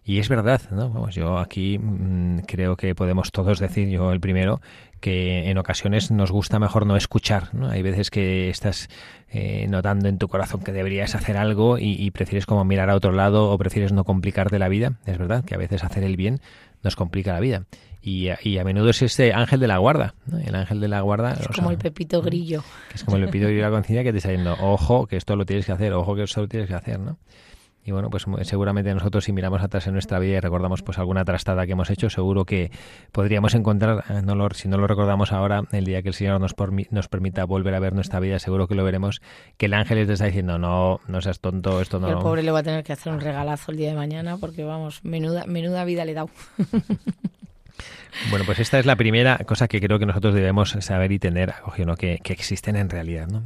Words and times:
y 0.07 0.19
es 0.19 0.29
verdad, 0.29 0.61
¿no? 0.71 0.89
Vamos, 0.89 1.15
yo 1.15 1.37
aquí 1.37 1.77
mm, 1.77 2.39
creo 2.47 2.77
que 2.77 2.95
podemos 2.95 3.33
todos 3.33 3.59
decir, 3.59 3.89
yo 3.89 4.13
el 4.13 4.21
primero, 4.21 4.61
que 5.01 5.49
en 5.49 5.57
ocasiones 5.57 6.11
nos 6.11 6.31
gusta 6.31 6.59
mejor 6.59 6.85
no 6.85 6.95
escuchar, 6.95 7.53
¿no? 7.53 7.67
Hay 7.69 7.81
veces 7.81 8.09
que 8.09 8.49
estás 8.49 8.87
eh, 9.29 9.67
notando 9.67 10.07
en 10.07 10.17
tu 10.17 10.29
corazón 10.29 10.61
que 10.61 10.71
deberías 10.71 11.13
hacer 11.13 11.35
algo 11.35 11.77
y, 11.77 12.09
prefieres 12.11 12.45
como 12.45 12.63
mirar 12.63 12.89
a 12.89 12.95
otro 12.95 13.11
lado 13.11 13.51
o 13.51 13.57
prefieres 13.57 13.91
no 13.91 14.05
complicarte 14.05 14.59
la 14.59 14.69
vida. 14.69 14.93
Es 15.05 15.17
verdad 15.17 15.43
que 15.43 15.55
a 15.55 15.57
veces 15.57 15.83
hacer 15.83 16.05
el 16.05 16.15
bien 16.15 16.39
nos 16.83 16.95
complica 16.95 17.33
la 17.33 17.41
vida. 17.41 17.65
Y, 18.01 18.29
a 18.29 18.63
menudo 18.63 18.91
es 18.91 19.01
este 19.01 19.33
ángel 19.33 19.59
de 19.59 19.67
la 19.67 19.77
guarda, 19.77 20.15
el 20.41 20.55
ángel 20.55 20.79
de 20.79 20.87
la 20.87 21.01
guarda. 21.01 21.33
Es 21.33 21.49
como 21.49 21.69
el 21.69 21.77
pepito 21.77 22.21
grillo. 22.21 22.63
es 22.95 23.03
como 23.03 23.17
el 23.17 23.25
pepito 23.25 23.47
grillo 23.47 23.65
de 23.65 23.69
la 23.69 23.75
conciencia 23.75 24.05
que 24.05 24.13
te 24.13 24.19
está 24.19 24.29
diciendo, 24.29 24.55
ojo, 24.61 25.05
que 25.05 25.17
esto 25.17 25.35
lo 25.35 25.45
tienes 25.45 25.65
que 25.65 25.73
hacer, 25.73 25.91
ojo, 25.91 26.15
que 26.15 26.23
esto 26.23 26.39
lo 26.39 26.47
tienes 26.47 26.69
que 26.69 26.75
hacer, 26.75 26.97
¿no? 26.97 27.17
Y 27.87 27.91
bueno, 27.91 28.09
pues 28.09 28.25
seguramente 28.41 28.93
nosotros 28.93 29.23
si 29.23 29.31
miramos 29.31 29.61
atrás 29.61 29.87
en 29.87 29.93
nuestra 29.93 30.19
vida 30.19 30.35
y 30.35 30.39
recordamos 30.41 30.83
pues 30.83 30.97
alguna 30.97 31.23
trastada 31.23 31.65
que 31.65 31.71
hemos 31.71 31.89
hecho, 31.89 32.09
seguro 32.09 32.43
que 32.43 32.69
podríamos 33.13 33.55
encontrar, 33.55 34.03
eh, 34.09 34.21
no 34.25 34.35
lo, 34.35 34.49
si 34.49 34.67
no 34.67 34.77
lo 34.77 34.87
recordamos 34.87 35.31
ahora, 35.31 35.63
el 35.71 35.85
día 35.85 36.01
que 36.01 36.09
el 36.09 36.13
Señor 36.13 36.41
nos, 36.41 36.53
nos 36.91 37.07
permita 37.07 37.45
volver 37.45 37.73
a 37.75 37.79
ver 37.79 37.93
nuestra 37.93 38.19
vida, 38.19 38.39
seguro 38.39 38.67
que 38.67 38.75
lo 38.75 38.83
veremos, 38.83 39.21
que 39.55 39.67
el 39.67 39.73
ángel 39.73 40.05
te 40.05 40.11
está 40.11 40.25
diciendo, 40.25 40.57
no, 40.57 40.99
no 41.07 41.21
seas 41.21 41.39
tonto, 41.39 41.79
esto 41.79 41.97
no... 42.01 42.09
El 42.09 42.17
pobre 42.17 42.43
le 42.43 42.51
va 42.51 42.59
a 42.59 42.63
tener 42.63 42.83
que 42.83 42.91
hacer 42.91 43.13
un 43.13 43.21
regalazo 43.21 43.71
el 43.71 43.77
día 43.77 43.87
de 43.87 43.95
mañana 43.95 44.35
porque 44.35 44.65
vamos, 44.65 45.05
menuda, 45.05 45.45
menuda 45.47 45.85
vida 45.85 46.03
le 46.03 46.11
he 46.11 46.15
dado. 46.15 46.29
Bueno, 48.29 48.45
pues 48.45 48.59
esta 48.59 48.79
es 48.79 48.85
la 48.85 48.95
primera 48.95 49.37
cosa 49.45 49.67
que 49.67 49.79
creo 49.79 49.99
que 49.99 50.05
nosotros 50.05 50.33
debemos 50.33 50.71
saber 50.79 51.11
y 51.11 51.19
tener 51.19 51.51
acogido, 51.51 51.95
que, 51.95 52.19
existen 52.25 52.75
en 52.75 52.89
realidad. 52.89 53.27
¿no? 53.27 53.43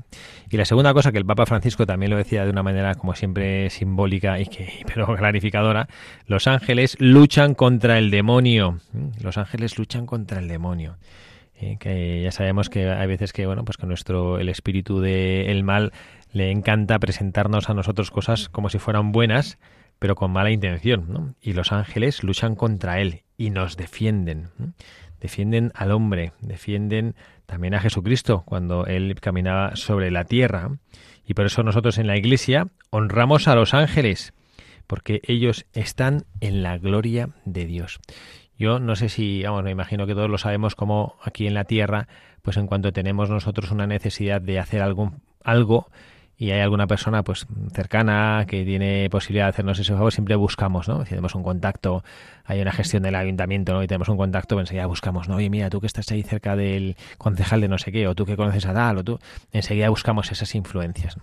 Y 0.49 0.57
la 0.57 0.65
segunda 0.65 0.93
cosa 0.93 1.11
que 1.11 1.17
el 1.17 1.25
Papa 1.25 1.45
Francisco 1.45 1.85
también 1.85 2.09
lo 2.11 2.17
decía 2.17 2.45
de 2.45 2.49
una 2.49 2.63
manera 2.63 2.95
como 2.95 3.13
siempre 3.15 3.69
simbólica 3.69 4.39
y 4.39 4.45
que 4.45 4.85
pero 4.87 5.15
clarificadora, 5.15 5.87
los 6.25 6.47
ángeles 6.47 6.95
luchan 6.99 7.53
contra 7.53 7.97
el 7.97 8.11
demonio. 8.11 8.79
Los 9.21 9.37
ángeles 9.37 9.77
luchan 9.77 10.05
contra 10.05 10.39
el 10.39 10.47
demonio. 10.47 10.97
Eh, 11.59 11.77
que 11.79 12.21
ya 12.23 12.31
sabemos 12.31 12.69
que 12.69 12.89
hay 12.89 13.07
veces 13.07 13.33
que 13.33 13.45
bueno 13.45 13.63
pues 13.63 13.77
que 13.77 13.85
nuestro 13.85 14.39
el 14.39 14.49
espíritu 14.49 14.99
del 14.99 15.63
mal 15.63 15.91
le 16.33 16.49
encanta 16.49 16.97
presentarnos 16.97 17.69
a 17.69 17.75
nosotros 17.75 18.09
cosas 18.09 18.49
como 18.49 18.69
si 18.69 18.79
fueran 18.79 19.11
buenas 19.11 19.59
pero 20.01 20.15
con 20.15 20.31
mala 20.31 20.49
intención 20.49 21.05
¿no? 21.09 21.35
y 21.43 21.53
los 21.53 21.71
ángeles 21.71 22.23
luchan 22.23 22.55
contra 22.55 22.99
él 22.99 23.21
y 23.37 23.51
nos 23.51 23.77
defienden. 23.77 24.49
Defienden 25.19 25.71
al 25.75 25.91
hombre, 25.91 26.31
defienden 26.41 27.13
también 27.45 27.75
a 27.75 27.79
Jesucristo 27.79 28.41
cuando 28.43 28.87
él 28.87 29.13
caminaba 29.21 29.75
sobre 29.75 30.09
la 30.09 30.23
tierra. 30.23 30.71
Y 31.23 31.35
por 31.35 31.45
eso 31.45 31.61
nosotros 31.61 31.99
en 31.99 32.07
la 32.07 32.17
iglesia 32.17 32.69
honramos 32.89 33.47
a 33.47 33.53
los 33.53 33.75
ángeles, 33.75 34.33
porque 34.87 35.21
ellos 35.27 35.67
están 35.73 36.25
en 36.39 36.63
la 36.63 36.79
gloria 36.79 37.29
de 37.45 37.67
Dios. 37.67 37.99
Yo 38.57 38.79
no 38.79 38.95
sé 38.95 39.07
si, 39.07 39.43
vamos, 39.43 39.61
me 39.61 39.69
imagino 39.69 40.07
que 40.07 40.15
todos 40.15 40.31
lo 40.31 40.39
sabemos 40.39 40.73
como 40.73 41.15
aquí 41.21 41.45
en 41.45 41.53
la 41.53 41.65
tierra, 41.65 42.07
pues 42.41 42.57
en 42.57 42.65
cuanto 42.65 42.91
tenemos 42.91 43.29
nosotros 43.29 43.69
una 43.69 43.85
necesidad 43.85 44.41
de 44.41 44.57
hacer 44.57 44.81
algo, 44.81 45.13
algo 45.43 45.91
y 46.41 46.49
hay 46.49 46.61
alguna 46.61 46.87
persona 46.87 47.21
pues 47.21 47.45
cercana 47.71 48.45
que 48.47 48.65
tiene 48.65 49.07
posibilidad 49.11 49.45
de 49.45 49.49
hacernos 49.49 49.77
ese 49.77 49.93
favor, 49.93 50.11
siempre 50.11 50.35
buscamos, 50.35 50.89
¿no? 50.89 51.03
Si 51.03 51.09
tenemos 51.09 51.35
un 51.35 51.43
contacto, 51.43 52.03
hay 52.45 52.59
una 52.59 52.71
gestión 52.71 53.03
del 53.03 53.13
ayuntamiento, 53.13 53.73
¿no? 53.73 53.83
Y 53.83 53.87
tenemos 53.87 54.09
un 54.09 54.17
contacto, 54.17 54.55
pues 54.55 54.63
enseguida 54.63 54.87
buscamos, 54.87 55.29
¿no? 55.29 55.35
Oye, 55.35 55.51
mira, 55.51 55.69
tú 55.69 55.79
que 55.79 55.85
estás 55.85 56.11
ahí 56.11 56.23
cerca 56.23 56.55
del 56.55 56.95
concejal 57.19 57.61
de 57.61 57.67
no 57.67 57.77
sé 57.77 57.91
qué, 57.91 58.07
o 58.07 58.15
tú 58.15 58.25
que 58.25 58.35
conoces 58.35 58.65
a 58.65 58.73
tal, 58.73 58.97
o 58.97 59.03
tú, 59.03 59.19
enseguida 59.51 59.89
buscamos 59.89 60.31
esas 60.31 60.55
influencias. 60.55 61.15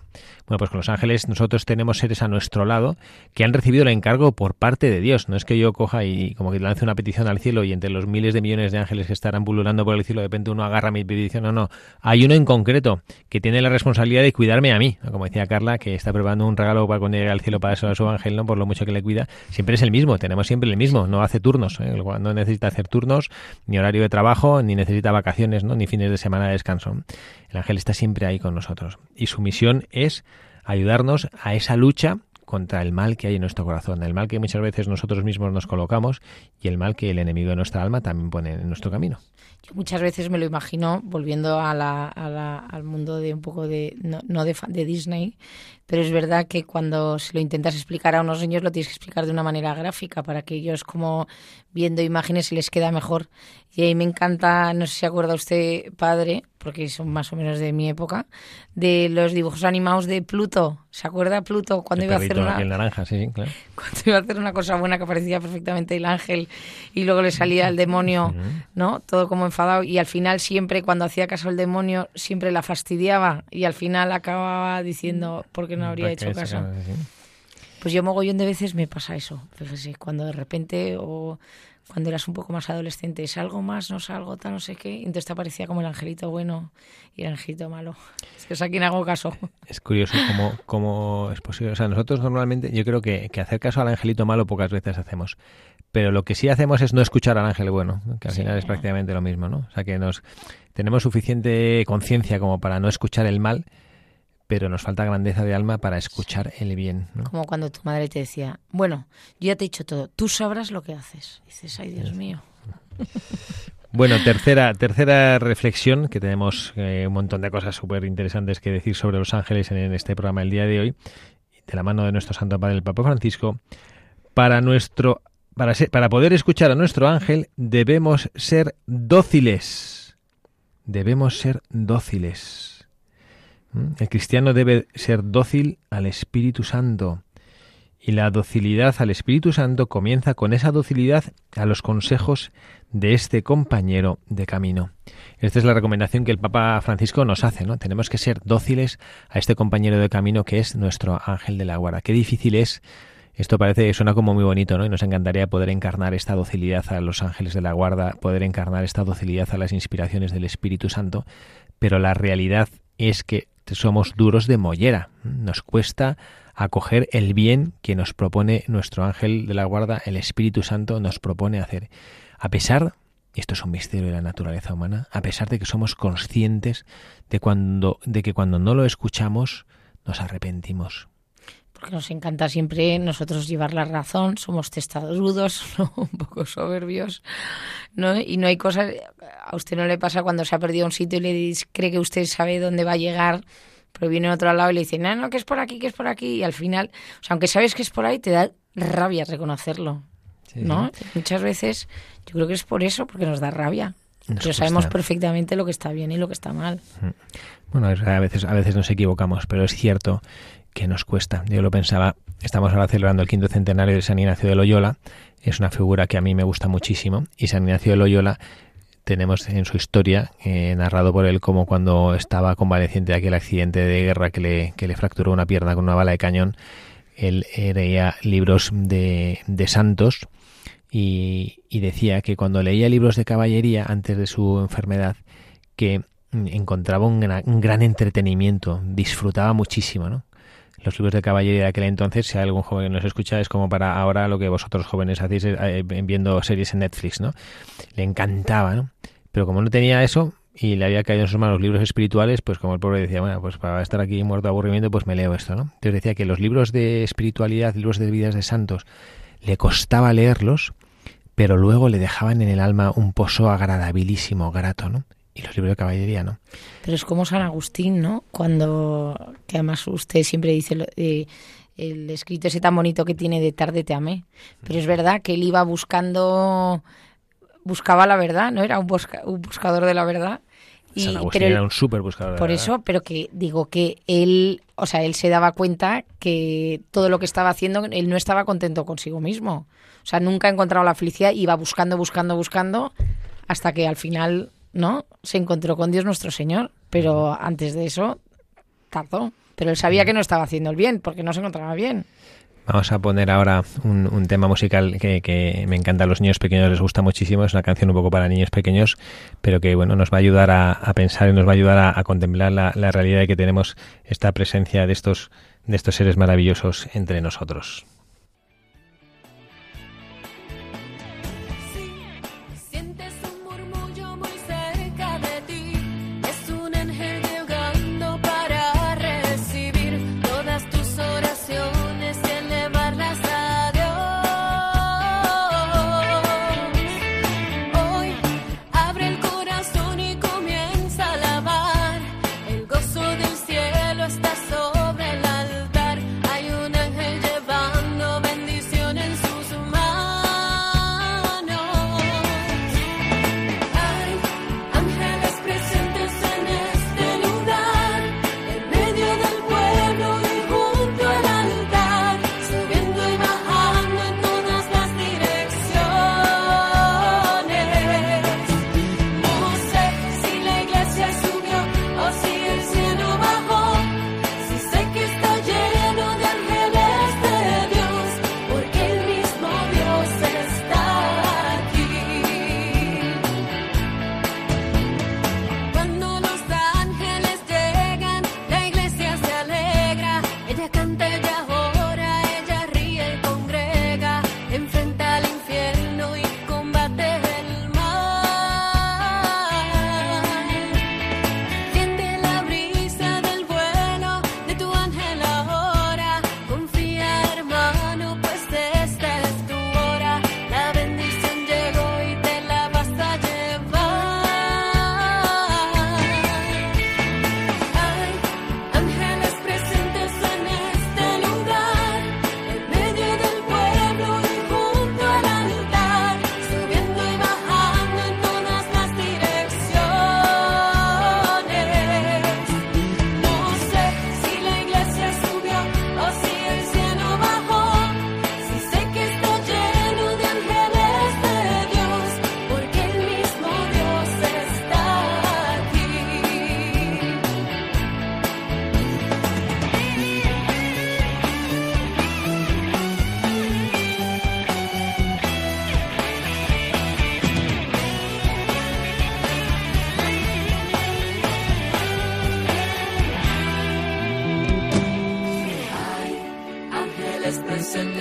Bueno, 0.46 0.58
pues 0.58 0.70
con 0.70 0.78
los 0.78 0.88
ángeles 0.88 1.28
nosotros 1.28 1.64
tenemos 1.64 1.98
seres 1.98 2.22
a 2.22 2.28
nuestro 2.28 2.64
lado 2.64 2.96
que 3.34 3.42
han 3.42 3.52
recibido 3.52 3.82
el 3.82 3.88
encargo 3.88 4.30
por 4.30 4.54
parte 4.54 4.88
de 4.88 5.00
Dios. 5.00 5.28
No 5.28 5.36
es 5.36 5.44
que 5.44 5.58
yo 5.58 5.72
coja 5.72 6.04
y 6.04 6.34
como 6.36 6.52
que 6.52 6.60
lance 6.60 6.84
una 6.84 6.94
petición 6.94 7.26
al 7.26 7.40
cielo 7.40 7.64
y 7.64 7.72
entre 7.72 7.90
los 7.90 8.06
miles 8.06 8.34
de 8.34 8.40
millones 8.40 8.70
de 8.70 8.78
ángeles 8.78 9.08
que 9.08 9.12
estarán 9.14 9.44
pululando 9.44 9.84
por 9.84 9.96
el 9.96 10.04
cielo 10.04 10.20
de 10.20 10.28
repente 10.28 10.52
uno 10.52 10.62
agarra 10.62 10.92
mi 10.92 11.04
petición. 11.04 11.42
No, 11.42 11.52
no. 11.52 11.70
Hay 12.00 12.24
uno 12.24 12.34
en 12.34 12.44
concreto 12.44 13.02
que 13.28 13.40
tiene 13.40 13.60
la 13.60 13.68
responsabilidad 13.68 14.22
de 14.22 14.32
cuidarme 14.32 14.72
a 14.72 14.78
mí 14.78 14.96
como 15.10 15.24
decía 15.24 15.46
Carla, 15.46 15.78
que 15.78 15.94
está 15.94 16.12
preparando 16.12 16.46
un 16.46 16.56
regalo 16.56 16.86
para 16.86 17.00
cuando 17.00 17.18
llegue 17.18 17.30
al 17.30 17.40
cielo 17.40 17.60
para 17.60 17.74
eso 17.74 17.88
a 17.88 17.94
su 17.94 18.08
ángel, 18.08 18.36
¿no? 18.36 18.46
por 18.46 18.58
lo 18.58 18.66
mucho 18.66 18.84
que 18.84 18.92
le 18.92 19.02
cuida, 19.02 19.28
siempre 19.50 19.74
es 19.74 19.82
el 19.82 19.90
mismo, 19.90 20.18
tenemos 20.18 20.46
siempre 20.46 20.70
el 20.70 20.76
mismo, 20.76 21.06
no 21.06 21.22
hace 21.22 21.40
turnos, 21.40 21.80
¿eh? 21.80 21.96
no 22.20 22.34
necesita 22.34 22.68
hacer 22.68 22.88
turnos, 22.88 23.30
ni 23.66 23.78
horario 23.78 24.02
de 24.02 24.08
trabajo, 24.08 24.62
ni 24.62 24.74
necesita 24.74 25.12
vacaciones, 25.12 25.64
ni 25.64 25.86
fines 25.86 26.10
de 26.10 26.18
semana 26.18 26.46
de 26.46 26.52
descanso. 26.52 26.96
El 27.50 27.56
ángel 27.56 27.76
está 27.76 27.94
siempre 27.94 28.26
ahí 28.26 28.38
con 28.38 28.54
nosotros 28.54 28.98
y 29.14 29.26
su 29.26 29.40
misión 29.40 29.86
es 29.90 30.24
ayudarnos 30.64 31.28
a 31.42 31.54
esa 31.54 31.76
lucha 31.76 32.18
contra 32.44 32.80
el 32.80 32.92
mal 32.92 33.18
que 33.18 33.26
hay 33.26 33.34
en 33.34 33.42
nuestro 33.42 33.66
corazón, 33.66 34.02
el 34.02 34.14
mal 34.14 34.26
que 34.26 34.38
muchas 34.38 34.62
veces 34.62 34.88
nosotros 34.88 35.22
mismos 35.22 35.52
nos 35.52 35.66
colocamos 35.66 36.22
y 36.62 36.68
el 36.68 36.78
mal 36.78 36.96
que 36.96 37.10
el 37.10 37.18
enemigo 37.18 37.50
de 37.50 37.56
nuestra 37.56 37.82
alma 37.82 38.00
también 38.00 38.30
pone 38.30 38.54
en 38.54 38.68
nuestro 38.68 38.90
camino. 38.90 39.18
Yo 39.62 39.74
muchas 39.74 40.00
veces 40.00 40.30
me 40.30 40.38
lo 40.38 40.46
imagino 40.46 41.00
volviendo 41.02 41.60
a 41.60 41.74
la, 41.74 42.08
al 42.08 42.84
mundo 42.84 43.18
de 43.18 43.34
un 43.34 43.42
poco 43.42 43.66
de, 43.66 43.96
no, 44.00 44.20
no 44.26 44.44
de, 44.44 44.56
de, 44.68 44.84
Disney, 44.84 45.36
pero 45.86 46.00
es 46.02 46.10
verdad 46.10 46.46
que 46.46 46.64
cuando 46.64 47.18
se 47.18 47.34
lo 47.34 47.40
intentas 47.40 47.74
explicar 47.74 48.14
a 48.14 48.20
unos 48.20 48.40
niños 48.40 48.62
lo 48.62 48.70
tienes 48.70 48.88
que 48.88 48.92
explicar 48.92 49.26
de 49.26 49.32
una 49.32 49.42
manera 49.42 49.74
gráfica 49.74 50.22
para 50.22 50.42
que 50.42 50.54
ellos 50.54 50.84
como 50.84 51.26
viendo 51.72 52.02
imágenes 52.02 52.46
se 52.46 52.54
les 52.54 52.70
queda 52.70 52.92
mejor. 52.92 53.28
Y 53.72 53.82
ahí 53.82 53.94
me 53.94 54.04
encanta, 54.04 54.72
no 54.74 54.86
sé 54.86 54.94
si 55.00 55.06
acuerda 55.06 55.34
usted, 55.34 55.92
padre, 55.94 56.44
porque 56.68 56.86
son 56.90 57.08
más 57.08 57.32
o 57.32 57.36
menos 57.36 57.58
de 57.58 57.72
mi 57.72 57.88
época, 57.88 58.26
de 58.74 59.08
los 59.10 59.32
dibujos 59.32 59.64
animados 59.64 60.04
de 60.04 60.20
Pluto. 60.20 60.84
¿Se 60.90 61.08
acuerda 61.08 61.40
Pluto 61.40 61.80
cuando 61.80 62.04
iba 62.04 62.16
a 62.16 62.18
hacer 62.18 62.38
una 62.38 62.62
naranja, 62.62 63.06
sí, 63.06 63.30
claro. 63.32 63.50
cuando 63.74 64.00
iba 64.04 64.16
a 64.18 64.20
hacer 64.20 64.36
una 64.36 64.52
cosa 64.52 64.76
buena 64.76 64.98
que 64.98 65.06
parecía 65.06 65.40
perfectamente 65.40 65.96
el 65.96 66.04
ángel 66.04 66.46
y 66.92 67.04
luego 67.04 67.22
le 67.22 67.30
salía 67.30 67.68
el 67.68 67.76
demonio, 67.76 68.34
¿no? 68.74 69.00
Todo 69.00 69.30
como 69.30 69.46
enfadado 69.46 69.82
y 69.82 69.96
al 69.96 70.04
final 70.04 70.40
siempre 70.40 70.82
cuando 70.82 71.06
hacía 71.06 71.26
caso 71.26 71.48
el 71.48 71.56
demonio 71.56 72.10
siempre 72.14 72.52
la 72.52 72.60
fastidiaba 72.60 73.44
y 73.50 73.64
al 73.64 73.72
final 73.72 74.12
acababa 74.12 74.82
diciendo 74.82 75.46
por 75.52 75.68
qué 75.68 75.78
no 75.78 75.86
habría 75.86 76.10
hecho 76.10 76.32
caso. 76.32 76.66
Pues 77.80 77.94
yo 77.94 78.02
mogollón 78.02 78.36
de 78.36 78.44
veces 78.44 78.74
me 78.74 78.86
pasa 78.86 79.16
eso, 79.16 79.40
fíjese, 79.54 79.94
cuando 79.94 80.26
de 80.26 80.32
repente 80.32 80.96
o 80.98 81.38
cuando 81.88 82.10
eras 82.10 82.28
un 82.28 82.34
poco 82.34 82.52
más 82.52 82.68
adolescente, 82.70 83.24
algo 83.36 83.62
más, 83.62 83.90
no 83.90 83.98
salgo, 83.98 84.36
tal, 84.36 84.52
no 84.52 84.60
sé 84.60 84.76
qué, 84.76 84.98
entonces 84.98 85.24
te 85.24 85.32
aparecía 85.32 85.66
como 85.66 85.80
el 85.80 85.86
angelito 85.86 86.30
bueno 86.30 86.70
y 87.16 87.22
el 87.22 87.28
angelito 87.28 87.68
malo. 87.68 87.96
Es 88.48 88.62
a 88.62 88.68
quien 88.70 88.82
hago 88.82 89.04
caso. 89.04 89.36
Es 89.66 89.78
curioso 89.78 90.14
cómo, 90.28 90.52
cómo 90.64 91.30
es 91.32 91.42
posible. 91.42 91.72
O 91.72 91.76
sea, 91.76 91.86
nosotros 91.86 92.20
normalmente, 92.20 92.72
yo 92.72 92.82
creo 92.82 93.02
que, 93.02 93.28
que, 93.30 93.42
hacer 93.42 93.60
caso 93.60 93.82
al 93.82 93.88
angelito 93.88 94.24
malo 94.24 94.46
pocas 94.46 94.70
veces 94.70 94.96
hacemos. 94.96 95.36
Pero 95.92 96.12
lo 96.12 96.22
que 96.24 96.34
sí 96.34 96.48
hacemos 96.48 96.80
es 96.80 96.94
no 96.94 97.02
escuchar 97.02 97.36
al 97.36 97.44
ángel 97.44 97.70
bueno, 97.70 98.00
que 98.20 98.28
al 98.28 98.34
final 98.34 98.56
es 98.56 98.64
prácticamente 98.64 99.12
lo 99.12 99.20
mismo, 99.20 99.50
¿no? 99.50 99.66
O 99.68 99.70
sea, 99.74 99.84
que 99.84 99.98
nos 99.98 100.22
tenemos 100.72 101.02
suficiente 101.02 101.84
conciencia 101.86 102.38
como 102.38 102.58
para 102.58 102.80
no 102.80 102.88
escuchar 102.88 103.26
el 103.26 103.38
mal 103.38 103.66
pero 104.48 104.70
nos 104.70 104.82
falta 104.82 105.04
grandeza 105.04 105.44
de 105.44 105.54
alma 105.54 105.78
para 105.78 105.98
escuchar 105.98 106.52
el 106.58 106.74
bien. 106.74 107.06
Como 107.30 107.44
cuando 107.44 107.70
tu 107.70 107.80
madre 107.84 108.08
te 108.08 108.20
decía, 108.20 108.58
bueno, 108.70 109.06
yo 109.38 109.48
ya 109.48 109.56
te 109.56 109.64
he 109.64 109.68
dicho 109.68 109.84
todo, 109.84 110.08
tú 110.08 110.26
sabrás 110.26 110.70
lo 110.70 110.82
que 110.82 110.94
haces. 110.94 111.42
dices, 111.46 111.78
ay 111.78 111.92
Dios 111.92 112.12
mío. 112.14 112.42
Bueno, 113.90 114.16
tercera, 114.22 114.74
tercera 114.74 115.38
reflexión, 115.38 116.08
que 116.08 116.20
tenemos 116.20 116.74
eh, 116.76 117.06
un 117.06 117.14
montón 117.14 117.40
de 117.40 117.50
cosas 117.50 117.74
súper 117.74 118.04
interesantes 118.04 118.60
que 118.60 118.70
decir 118.70 118.94
sobre 118.94 119.18
los 119.18 119.32
ángeles 119.32 119.70
en, 119.70 119.94
este 119.94 120.14
programa 120.14 120.42
el 120.42 120.50
día 120.50 120.66
de 120.66 120.78
hoy, 120.78 120.94
de 121.66 121.74
la 121.74 121.82
mano 121.82 122.04
de 122.04 122.12
nuestro 122.12 122.34
Santo 122.34 122.60
Padre 122.60 122.76
el 122.76 122.82
Papa 122.82 123.02
Francisco. 123.02 123.60
Para, 124.34 124.60
nuestro, 124.60 125.22
para, 125.54 125.72
para 125.90 126.10
poder 126.10 126.34
escuchar 126.34 126.70
a 126.70 126.74
nuestro 126.74 127.08
ángel 127.08 127.48
debemos 127.56 128.30
ser 128.34 128.76
dóciles. 128.86 130.18
Debemos 130.84 131.38
ser 131.38 131.62
dóciles. 131.70 132.77
¿Mm? 133.72 133.92
El 133.98 134.08
cristiano 134.08 134.52
debe 134.52 134.88
ser 134.94 135.22
dócil 135.24 135.78
al 135.90 136.06
Espíritu 136.06 136.62
Santo. 136.62 137.22
Y 138.00 138.12
la 138.12 138.30
docilidad 138.30 138.94
al 138.98 139.10
Espíritu 139.10 139.52
Santo 139.52 139.88
comienza 139.88 140.34
con 140.34 140.52
esa 140.52 140.70
docilidad 140.70 141.24
a 141.56 141.66
los 141.66 141.82
consejos 141.82 142.52
de 142.92 143.12
este 143.12 143.42
compañero 143.42 144.18
de 144.28 144.46
camino. 144.46 144.92
Esta 145.38 145.58
es 145.58 145.64
la 145.64 145.74
recomendación 145.74 146.24
que 146.24 146.30
el 146.30 146.38
Papa 146.38 146.80
Francisco 146.80 147.24
nos 147.24 147.44
hace, 147.44 147.66
¿no? 147.66 147.76
Tenemos 147.76 148.08
que 148.08 148.18
ser 148.18 148.40
dóciles 148.44 148.98
a 149.28 149.38
este 149.38 149.56
compañero 149.56 149.98
de 149.98 150.08
camino 150.08 150.44
que 150.44 150.58
es 150.58 150.76
nuestro 150.76 151.20
ángel 151.24 151.58
de 151.58 151.64
la 151.64 151.76
guarda. 151.76 152.00
Qué 152.00 152.12
difícil 152.12 152.54
es. 152.54 152.82
Esto 153.34 153.58
parece, 153.58 153.92
suena 153.94 154.14
como 154.14 154.34
muy 154.34 154.42
bonito, 154.42 154.78
¿no? 154.78 154.86
Y 154.86 154.88
nos 154.88 155.02
encantaría 155.02 155.46
poder 155.46 155.68
encarnar 155.68 156.14
esta 156.14 156.34
docilidad 156.34 156.92
a 156.92 157.00
los 157.00 157.22
ángeles 157.22 157.52
de 157.54 157.60
la 157.60 157.72
guarda, 157.72 158.12
poder 158.20 158.42
encarnar 158.42 158.84
esta 158.84 159.04
docilidad 159.04 159.48
a 159.52 159.58
las 159.58 159.72
inspiraciones 159.72 160.32
del 160.32 160.44
Espíritu 160.44 160.88
Santo, 160.88 161.24
pero 161.78 161.98
la 161.98 162.14
realidad 162.14 162.68
es 162.98 163.24
que 163.24 163.48
somos 163.72 164.14
duros 164.16 164.46
de 164.46 164.58
mollera. 164.58 165.10
Nos 165.24 165.62
cuesta 165.62 166.18
acoger 166.54 167.08
el 167.12 167.34
bien 167.34 167.72
que 167.82 167.94
nos 167.94 168.14
propone 168.14 168.64
nuestro 168.66 169.04
ángel 169.04 169.46
de 169.46 169.54
la 169.54 169.64
guarda, 169.64 170.02
el 170.04 170.16
Espíritu 170.16 170.62
Santo 170.62 171.00
nos 171.00 171.18
propone 171.18 171.60
hacer. 171.60 171.88
A 172.38 172.48
pesar, 172.48 172.94
esto 173.34 173.54
es 173.54 173.64
un 173.64 173.70
misterio 173.70 174.06
de 174.06 174.12
la 174.12 174.22
naturaleza 174.22 174.74
humana, 174.74 175.06
a 175.12 175.22
pesar 175.22 175.48
de 175.48 175.58
que 175.58 175.66
somos 175.66 175.94
conscientes 175.94 176.84
de, 177.30 177.38
cuando, 177.38 178.00
de 178.04 178.22
que 178.22 178.34
cuando 178.34 178.58
no 178.58 178.74
lo 178.74 178.84
escuchamos 178.84 179.66
nos 180.04 180.20
arrepentimos 180.20 181.08
porque 181.78 181.94
nos 181.94 182.10
encanta 182.10 182.48
siempre 182.48 182.98
nosotros 182.98 183.46
llevar 183.46 183.72
la 183.72 183.84
razón, 183.84 184.36
somos 184.36 184.70
testarudos, 184.70 185.62
un 185.96 186.08
poco 186.08 186.44
soberbios, 186.44 187.22
¿no? 187.94 188.18
Y 188.20 188.36
no 188.36 188.48
hay 188.48 188.56
cosas, 188.56 188.92
a 189.44 189.54
usted 189.54 189.76
no 189.76 189.86
le 189.86 189.96
pasa 189.96 190.22
cuando 190.22 190.44
se 190.44 190.56
ha 190.56 190.58
perdido 190.58 190.86
un 190.86 190.92
sitio 190.92 191.18
y 191.18 191.22
le 191.22 191.32
dice, 191.32 191.66
cree 191.70 191.90
que 191.92 192.00
usted 192.00 192.24
sabe 192.24 192.58
dónde 192.58 192.82
va 192.82 192.92
a 192.92 192.96
llegar, 192.96 193.44
pero 193.92 194.10
viene 194.10 194.28
a 194.28 194.34
otro 194.34 194.52
lado 194.52 194.70
y 194.70 194.74
le 194.74 194.80
dice, 194.80 194.98
no, 194.98 195.14
no, 195.14 195.30
que 195.30 195.36
es 195.36 195.44
por 195.44 195.60
aquí, 195.60 195.78
que 195.78 195.86
es 195.86 195.92
por 195.92 196.08
aquí, 196.08 196.36
y 196.36 196.42
al 196.42 196.52
final, 196.52 196.90
o 197.20 197.22
sea, 197.22 197.34
aunque 197.34 197.46
sabes 197.46 197.74
que 197.74 197.82
es 197.82 197.90
por 197.90 198.06
ahí, 198.06 198.18
te 198.18 198.30
da 198.30 198.50
rabia 198.74 199.24
reconocerlo, 199.24 200.02
¿no? 200.56 200.90
Muchas 201.14 201.42
veces 201.42 201.88
yo 202.26 202.32
creo 202.32 202.48
que 202.48 202.54
es 202.54 202.64
por 202.64 202.82
eso, 202.82 203.06
porque 203.06 203.26
nos 203.26 203.38
da 203.38 203.50
rabia. 203.52 203.94
pero 204.26 204.52
sabemos 204.52 204.86
perfectamente 204.86 205.54
lo 205.54 205.64
que 205.64 205.70
está 205.70 205.92
bien 205.92 206.10
y 206.10 206.16
lo 206.16 206.26
que 206.26 206.34
está 206.34 206.52
mal. 206.52 206.80
Bueno, 207.70 207.88
a 207.88 208.20
veces, 208.20 208.44
a 208.44 208.54
veces 208.54 208.74
nos 208.74 208.90
equivocamos, 208.90 209.46
pero 209.46 209.64
es 209.64 209.74
cierto 209.74 210.22
que 210.78 210.86
nos 210.86 211.04
cuesta. 211.04 211.44
Yo 211.48 211.60
lo 211.60 211.72
pensaba 211.72 212.14
estamos 212.40 212.72
ahora 212.72 212.86
celebrando 212.86 213.20
el 213.20 213.28
quinto 213.28 213.48
centenario 213.48 213.96
de 213.96 214.02
San 214.02 214.16
Ignacio 214.20 214.48
de 214.48 214.54
Loyola. 214.54 214.96
Es 215.42 215.58
una 215.58 215.70
figura 215.70 216.06
que 216.06 216.16
a 216.16 216.20
mí 216.20 216.36
me 216.36 216.44
gusta 216.44 216.68
muchísimo. 216.68 217.26
Y 217.36 217.48
San 217.48 217.64
Ignacio 217.64 217.90
de 217.90 217.96
Loyola 217.96 218.38
tenemos 219.02 219.48
en 219.48 219.64
su 219.64 219.76
historia, 219.76 220.30
eh, 220.44 220.76
narrado 220.76 221.12
por 221.12 221.26
él 221.26 221.40
como 221.40 221.66
cuando 221.66 222.14
estaba 222.14 222.54
convaleciente 222.54 223.10
de 223.10 223.18
aquel 223.18 223.34
accidente 223.34 223.80
de 223.80 224.02
guerra 224.02 224.30
que 224.30 224.40
le, 224.40 224.74
que 224.76 224.86
le 224.86 224.94
fracturó 224.94 225.32
una 225.32 225.46
pierna 225.46 225.74
con 225.74 225.82
una 225.82 225.96
bala 225.96 226.12
de 226.12 226.18
cañón, 226.18 226.56
él 227.16 227.44
leía 227.56 228.14
libros 228.22 228.70
de, 228.72 229.40
de 229.48 229.66
santos 229.66 230.28
y, 230.92 231.64
y, 231.68 231.80
decía 231.80 232.22
que 232.22 232.36
cuando 232.36 232.62
leía 232.62 232.88
libros 232.88 233.16
de 233.16 233.24
caballería 233.24 233.84
antes 233.84 234.16
de 234.16 234.28
su 234.28 234.60
enfermedad, 234.60 235.16
que 235.74 236.02
encontraba 236.30 237.06
un 237.06 237.18
gran, 237.18 237.42
un 237.46 237.60
gran 237.60 237.82
entretenimiento, 237.82 238.80
disfrutaba 238.84 239.52
muchísimo, 239.54 240.08
¿no? 240.08 240.22
Los 240.82 240.98
libros 240.98 241.12
de 241.12 241.22
caballería 241.22 241.62
de 241.62 241.66
aquel 241.66 241.84
entonces, 241.84 242.26
si 242.26 242.38
hay 242.38 242.44
algún 242.44 242.62
joven 242.62 242.86
que 242.86 242.94
nos 242.94 243.04
escucha, 243.04 243.40
es 243.40 243.48
como 243.48 243.68
para 243.68 244.00
ahora 244.00 244.28
lo 244.28 244.38
que 244.38 244.48
vosotros 244.48 244.86
jóvenes 244.86 245.20
hacéis 245.20 245.44
eh, 245.44 245.82
viendo 245.84 246.42
series 246.42 246.72
en 246.72 246.80
Netflix, 246.80 247.20
¿no? 247.20 247.32
Le 247.96 248.02
encantaba, 248.02 248.74
¿no? 248.74 248.90
Pero 249.32 249.46
como 249.46 249.62
no 249.62 249.70
tenía 249.70 250.02
eso 250.02 250.32
y 250.54 250.76
le 250.76 250.84
había 250.84 251.02
caído 251.02 251.22
en 251.22 251.28
sus 251.28 251.38
manos 251.38 251.60
libros 251.60 251.82
espirituales, 251.82 252.42
pues 252.42 252.58
como 252.58 252.74
el 252.74 252.80
pobre 252.80 253.00
decía, 253.00 253.20
bueno, 253.20 253.40
pues 253.40 253.58
para 253.58 253.82
estar 253.82 254.00
aquí 254.00 254.22
muerto 254.24 254.48
de 254.48 254.50
aburrimiento, 254.50 254.90
pues 254.90 255.06
me 255.06 255.14
leo 255.14 255.34
esto, 255.34 255.54
¿no? 255.54 255.62
Entonces 255.62 255.92
decía 255.92 256.14
que 256.14 256.24
los 256.24 256.40
libros 256.40 256.72
de 256.72 257.04
espiritualidad, 257.04 257.74
libros 257.74 257.98
de 257.98 258.10
vidas 258.10 258.34
de 258.34 258.42
santos, 258.42 258.86
le 259.40 259.56
costaba 259.56 260.12
leerlos, 260.12 260.72
pero 261.34 261.56
luego 261.56 261.88
le 261.88 261.98
dejaban 261.98 262.42
en 262.42 262.48
el 262.48 262.60
alma 262.60 262.92
un 262.94 263.12
pozo 263.12 263.50
agradabilísimo, 263.50 264.50
grato, 264.50 264.88
¿no? 264.88 265.04
Y 265.38 265.42
los 265.42 265.56
libros 265.56 265.72
de 265.72 265.76
caballería, 265.76 266.24
¿no? 266.24 266.38
Pero 266.82 266.94
es 266.94 267.04
como 267.04 267.24
San 267.24 267.42
Agustín, 267.42 268.00
¿no? 268.00 268.24
Cuando, 268.32 269.34
que 269.46 269.56
además 269.56 269.86
usted 269.86 270.24
siempre 270.24 270.50
dice 270.50 270.86
eh, 270.96 271.26
el 271.76 272.10
escrito 272.10 272.48
ese 272.48 272.60
tan 272.60 272.74
bonito 272.74 273.04
que 273.04 273.14
tiene 273.14 273.40
de 273.40 273.52
tarde 273.52 273.84
te 273.84 273.94
amé. 273.94 274.24
Pero 274.64 274.78
es 274.78 274.86
verdad 274.86 275.22
que 275.22 275.34
él 275.34 275.44
iba 275.44 275.62
buscando, 275.62 276.82
buscaba 277.62 278.06
la 278.06 278.16
verdad, 278.16 278.50
¿no? 278.50 278.62
Era 278.62 278.80
un, 278.80 278.88
un 279.24 279.42
buscador 279.42 279.84
de 279.84 279.94
la 279.94 280.04
verdad. 280.04 280.40
Y, 280.94 281.02
San 281.02 281.16
Agustín 281.18 281.42
era 281.44 281.62
un 281.62 281.70
súper 281.70 282.02
buscador. 282.02 282.36
Por 282.36 282.50
eso, 282.50 282.82
pero 282.82 283.02
que 283.02 283.28
digo 283.32 283.66
que 283.66 283.98
él, 284.08 284.62
o 284.74 284.86
sea, 284.86 285.04
él 285.04 285.14
se 285.14 285.28
daba 285.28 285.52
cuenta 285.52 286.04
que 286.18 286.80
todo 286.90 287.08
lo 287.08 287.20
que 287.20 287.26
estaba 287.26 287.50
haciendo, 287.50 287.84
él 287.84 288.08
no 288.08 288.16
estaba 288.16 288.44
contento 288.44 288.84
consigo 288.84 289.20
mismo. 289.20 289.66
O 290.02 290.06
sea, 290.06 290.18
nunca 290.18 290.48
ha 290.48 290.50
encontrado 290.50 290.84
la 290.84 290.96
felicidad, 290.96 291.32
iba 291.32 291.54
buscando, 291.54 291.96
buscando, 291.96 292.34
buscando, 292.34 292.92
hasta 293.46 293.72
que 293.72 293.86
al 293.86 293.96
final 293.96 294.50
¿no? 294.72 295.06
Se 295.22 295.38
encontró 295.38 295.76
con 295.76 295.90
Dios 295.90 296.04
nuestro 296.04 296.30
Señor, 296.30 296.70
pero 296.90 297.36
antes 297.38 297.74
de 297.74 297.86
eso 297.86 298.18
tardó. 298.90 299.32
Pero 299.54 299.70
él 299.70 299.76
sabía 299.76 300.04
que 300.04 300.12
no 300.12 300.20
estaba 300.20 300.44
haciendo 300.44 300.70
el 300.70 300.76
bien, 300.76 301.00
porque 301.00 301.22
no 301.22 301.32
se 301.32 301.40
encontraba 301.40 301.74
bien. 301.74 302.06
Vamos 302.68 302.92
a 302.92 302.98
poner 302.98 303.30
ahora 303.30 303.64
un, 303.82 304.06
un 304.06 304.26
tema 304.26 304.46
musical 304.46 304.98
que, 305.00 305.22
que, 305.22 305.64
me 305.66 305.74
encanta 305.74 306.04
a 306.04 306.06
los 306.06 306.20
niños 306.20 306.38
pequeños, 306.38 306.68
les 306.68 306.82
gusta 306.82 307.00
muchísimo, 307.00 307.44
es 307.44 307.54
una 307.54 307.62
canción 307.62 307.88
un 307.88 307.96
poco 307.96 308.10
para 308.10 308.28
niños 308.28 308.50
pequeños, 308.50 308.98
pero 309.40 309.58
que 309.58 309.74
bueno, 309.74 309.96
nos 309.96 310.12
va 310.12 310.18
a 310.18 310.20
ayudar 310.20 310.50
a, 310.50 310.72
a 310.72 310.92
pensar 310.92 311.30
y 311.30 311.32
nos 311.32 311.46
va 311.46 311.52
a 311.52 311.54
ayudar 311.54 311.78
a, 311.78 311.98
a 311.98 312.04
contemplar 312.04 312.52
la, 312.52 312.72
la, 312.74 312.92
realidad 312.92 313.20
de 313.20 313.26
que 313.26 313.36
tenemos 313.36 313.74
esta 314.04 314.32
presencia 314.32 314.86
de 314.86 314.92
estos, 314.92 315.30
de 315.66 315.76
estos 315.76 315.94
seres 315.94 316.18
maravillosos 316.18 316.88
entre 316.92 317.22
nosotros. 317.22 317.86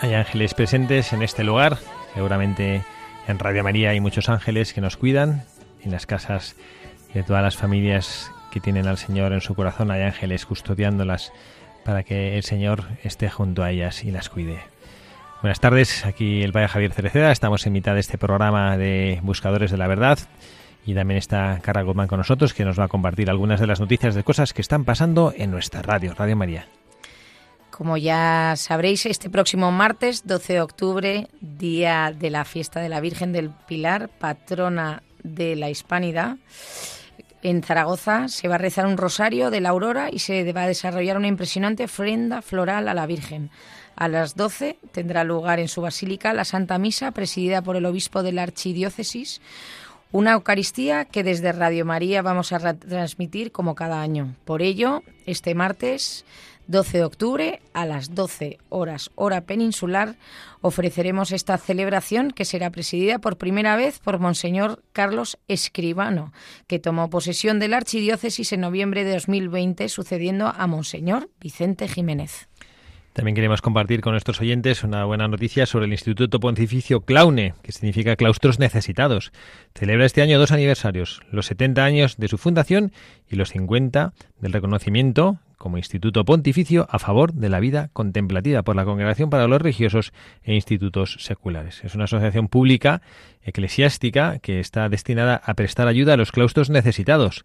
Hay 0.00 0.14
ángeles 0.14 0.52
presentes 0.54 1.12
en 1.12 1.22
este 1.22 1.44
lugar 1.44 1.78
Seguramente 2.14 2.84
en 3.26 3.38
Radio 3.40 3.64
María 3.64 3.90
hay 3.90 4.00
muchos 4.00 4.28
ángeles 4.28 4.72
que 4.72 4.80
nos 4.80 4.96
cuidan, 4.96 5.44
en 5.82 5.90
las 5.90 6.06
casas 6.06 6.54
de 7.12 7.24
todas 7.24 7.42
las 7.42 7.56
familias 7.56 8.30
que 8.52 8.60
tienen 8.60 8.86
al 8.86 8.98
Señor 8.98 9.32
en 9.32 9.40
su 9.40 9.56
corazón 9.56 9.90
hay 9.90 10.02
ángeles 10.02 10.46
custodiándolas 10.46 11.32
para 11.84 12.04
que 12.04 12.36
el 12.36 12.44
Señor 12.44 12.84
esté 13.02 13.28
junto 13.28 13.64
a 13.64 13.72
ellas 13.72 14.04
y 14.04 14.12
las 14.12 14.28
cuide. 14.28 14.73
Buenas 15.44 15.60
tardes, 15.60 16.06
aquí 16.06 16.40
el 16.40 16.54
Padre 16.54 16.68
Javier 16.68 16.94
Cereceda, 16.94 17.30
estamos 17.30 17.66
en 17.66 17.74
mitad 17.74 17.92
de 17.92 18.00
este 18.00 18.16
programa 18.16 18.78
de 18.78 19.20
Buscadores 19.22 19.70
de 19.70 19.76
la 19.76 19.86
Verdad 19.86 20.18
y 20.86 20.94
también 20.94 21.18
está 21.18 21.60
Carla 21.60 21.82
Guzmán 21.82 22.08
con 22.08 22.16
nosotros 22.16 22.54
que 22.54 22.64
nos 22.64 22.80
va 22.80 22.84
a 22.84 22.88
compartir 22.88 23.28
algunas 23.28 23.60
de 23.60 23.66
las 23.66 23.78
noticias 23.78 24.14
de 24.14 24.24
cosas 24.24 24.54
que 24.54 24.62
están 24.62 24.86
pasando 24.86 25.34
en 25.36 25.50
nuestra 25.50 25.82
radio, 25.82 26.14
Radio 26.14 26.34
María. 26.34 26.66
Como 27.68 27.98
ya 27.98 28.54
sabréis, 28.56 29.04
este 29.04 29.28
próximo 29.28 29.70
martes 29.70 30.26
12 30.26 30.54
de 30.54 30.60
octubre, 30.62 31.28
día 31.42 32.14
de 32.18 32.30
la 32.30 32.46
fiesta 32.46 32.80
de 32.80 32.88
la 32.88 33.02
Virgen 33.02 33.34
del 33.34 33.50
Pilar, 33.50 34.08
patrona 34.08 35.02
de 35.22 35.56
la 35.56 35.68
Hispanidad, 35.68 36.38
en 37.42 37.62
Zaragoza 37.62 38.28
se 38.28 38.48
va 38.48 38.54
a 38.54 38.58
rezar 38.58 38.86
un 38.86 38.96
rosario 38.96 39.50
de 39.50 39.60
la 39.60 39.68
aurora 39.68 40.08
y 40.10 40.20
se 40.20 40.50
va 40.54 40.62
a 40.62 40.68
desarrollar 40.68 41.18
una 41.18 41.28
impresionante 41.28 41.84
ofrenda 41.84 42.40
floral 42.40 42.88
a 42.88 42.94
la 42.94 43.04
Virgen. 43.04 43.50
A 43.96 44.08
las 44.08 44.34
12 44.34 44.78
tendrá 44.92 45.24
lugar 45.24 45.60
en 45.60 45.68
su 45.68 45.80
basílica 45.80 46.32
la 46.32 46.44
Santa 46.44 46.78
Misa, 46.78 47.12
presidida 47.12 47.62
por 47.62 47.76
el 47.76 47.86
obispo 47.86 48.22
de 48.22 48.32
la 48.32 48.42
Archidiócesis, 48.42 49.40
una 50.12 50.32
Eucaristía 50.32 51.04
que 51.04 51.24
desde 51.24 51.52
Radio 51.52 51.84
María 51.84 52.22
vamos 52.22 52.52
a 52.52 52.74
transmitir 52.74 53.52
como 53.52 53.74
cada 53.74 54.00
año. 54.00 54.34
Por 54.44 54.62
ello, 54.62 55.02
este 55.26 55.54
martes 55.54 56.24
12 56.66 56.98
de 56.98 57.04
octubre 57.04 57.62
a 57.72 57.84
las 57.84 58.14
12 58.14 58.58
horas 58.68 59.10
hora 59.16 59.42
peninsular 59.42 60.16
ofreceremos 60.60 61.32
esta 61.32 61.58
celebración 61.58 62.30
que 62.30 62.44
será 62.44 62.70
presidida 62.70 63.18
por 63.18 63.36
primera 63.36 63.76
vez 63.76 63.98
por 63.98 64.18
Monseñor 64.18 64.82
Carlos 64.92 65.38
Escribano, 65.46 66.32
que 66.66 66.78
tomó 66.78 67.10
posesión 67.10 67.58
de 67.58 67.68
la 67.68 67.76
archidiócesis 67.76 68.52
en 68.52 68.60
noviembre 68.60 69.04
de 69.04 69.12
2020 69.12 69.88
sucediendo 69.88 70.46
a 70.46 70.66
Monseñor 70.66 71.28
Vicente 71.38 71.86
Jiménez. 71.86 72.48
También 73.14 73.36
queremos 73.36 73.62
compartir 73.62 74.00
con 74.00 74.10
nuestros 74.10 74.40
oyentes 74.40 74.82
una 74.82 75.04
buena 75.04 75.28
noticia 75.28 75.66
sobre 75.66 75.86
el 75.86 75.92
Instituto 75.92 76.40
Pontificio 76.40 77.02
Claune, 77.02 77.54
que 77.62 77.70
significa 77.70 78.16
Claustros 78.16 78.58
Necesitados. 78.58 79.30
Celebra 79.72 80.04
este 80.04 80.20
año 80.20 80.36
dos 80.36 80.50
aniversarios, 80.50 81.22
los 81.30 81.46
70 81.46 81.84
años 81.84 82.16
de 82.16 82.26
su 82.26 82.38
fundación 82.38 82.90
y 83.30 83.36
los 83.36 83.50
50 83.50 84.14
del 84.40 84.52
reconocimiento 84.52 85.38
como 85.58 85.78
Instituto 85.78 86.24
Pontificio 86.24 86.88
a 86.90 86.98
favor 86.98 87.32
de 87.32 87.48
la 87.50 87.60
vida 87.60 87.88
contemplativa 87.92 88.64
por 88.64 88.74
la 88.74 88.84
Congregación 88.84 89.30
para 89.30 89.46
los 89.46 89.62
Religiosos 89.62 90.12
e 90.42 90.52
Institutos 90.52 91.16
Seculares. 91.20 91.84
Es 91.84 91.94
una 91.94 92.04
asociación 92.04 92.48
pública 92.48 93.00
eclesiástica 93.42 94.40
que 94.40 94.58
está 94.58 94.88
destinada 94.88 95.40
a 95.44 95.54
prestar 95.54 95.86
ayuda 95.86 96.14
a 96.14 96.16
los 96.16 96.32
claustros 96.32 96.68
necesitados, 96.68 97.44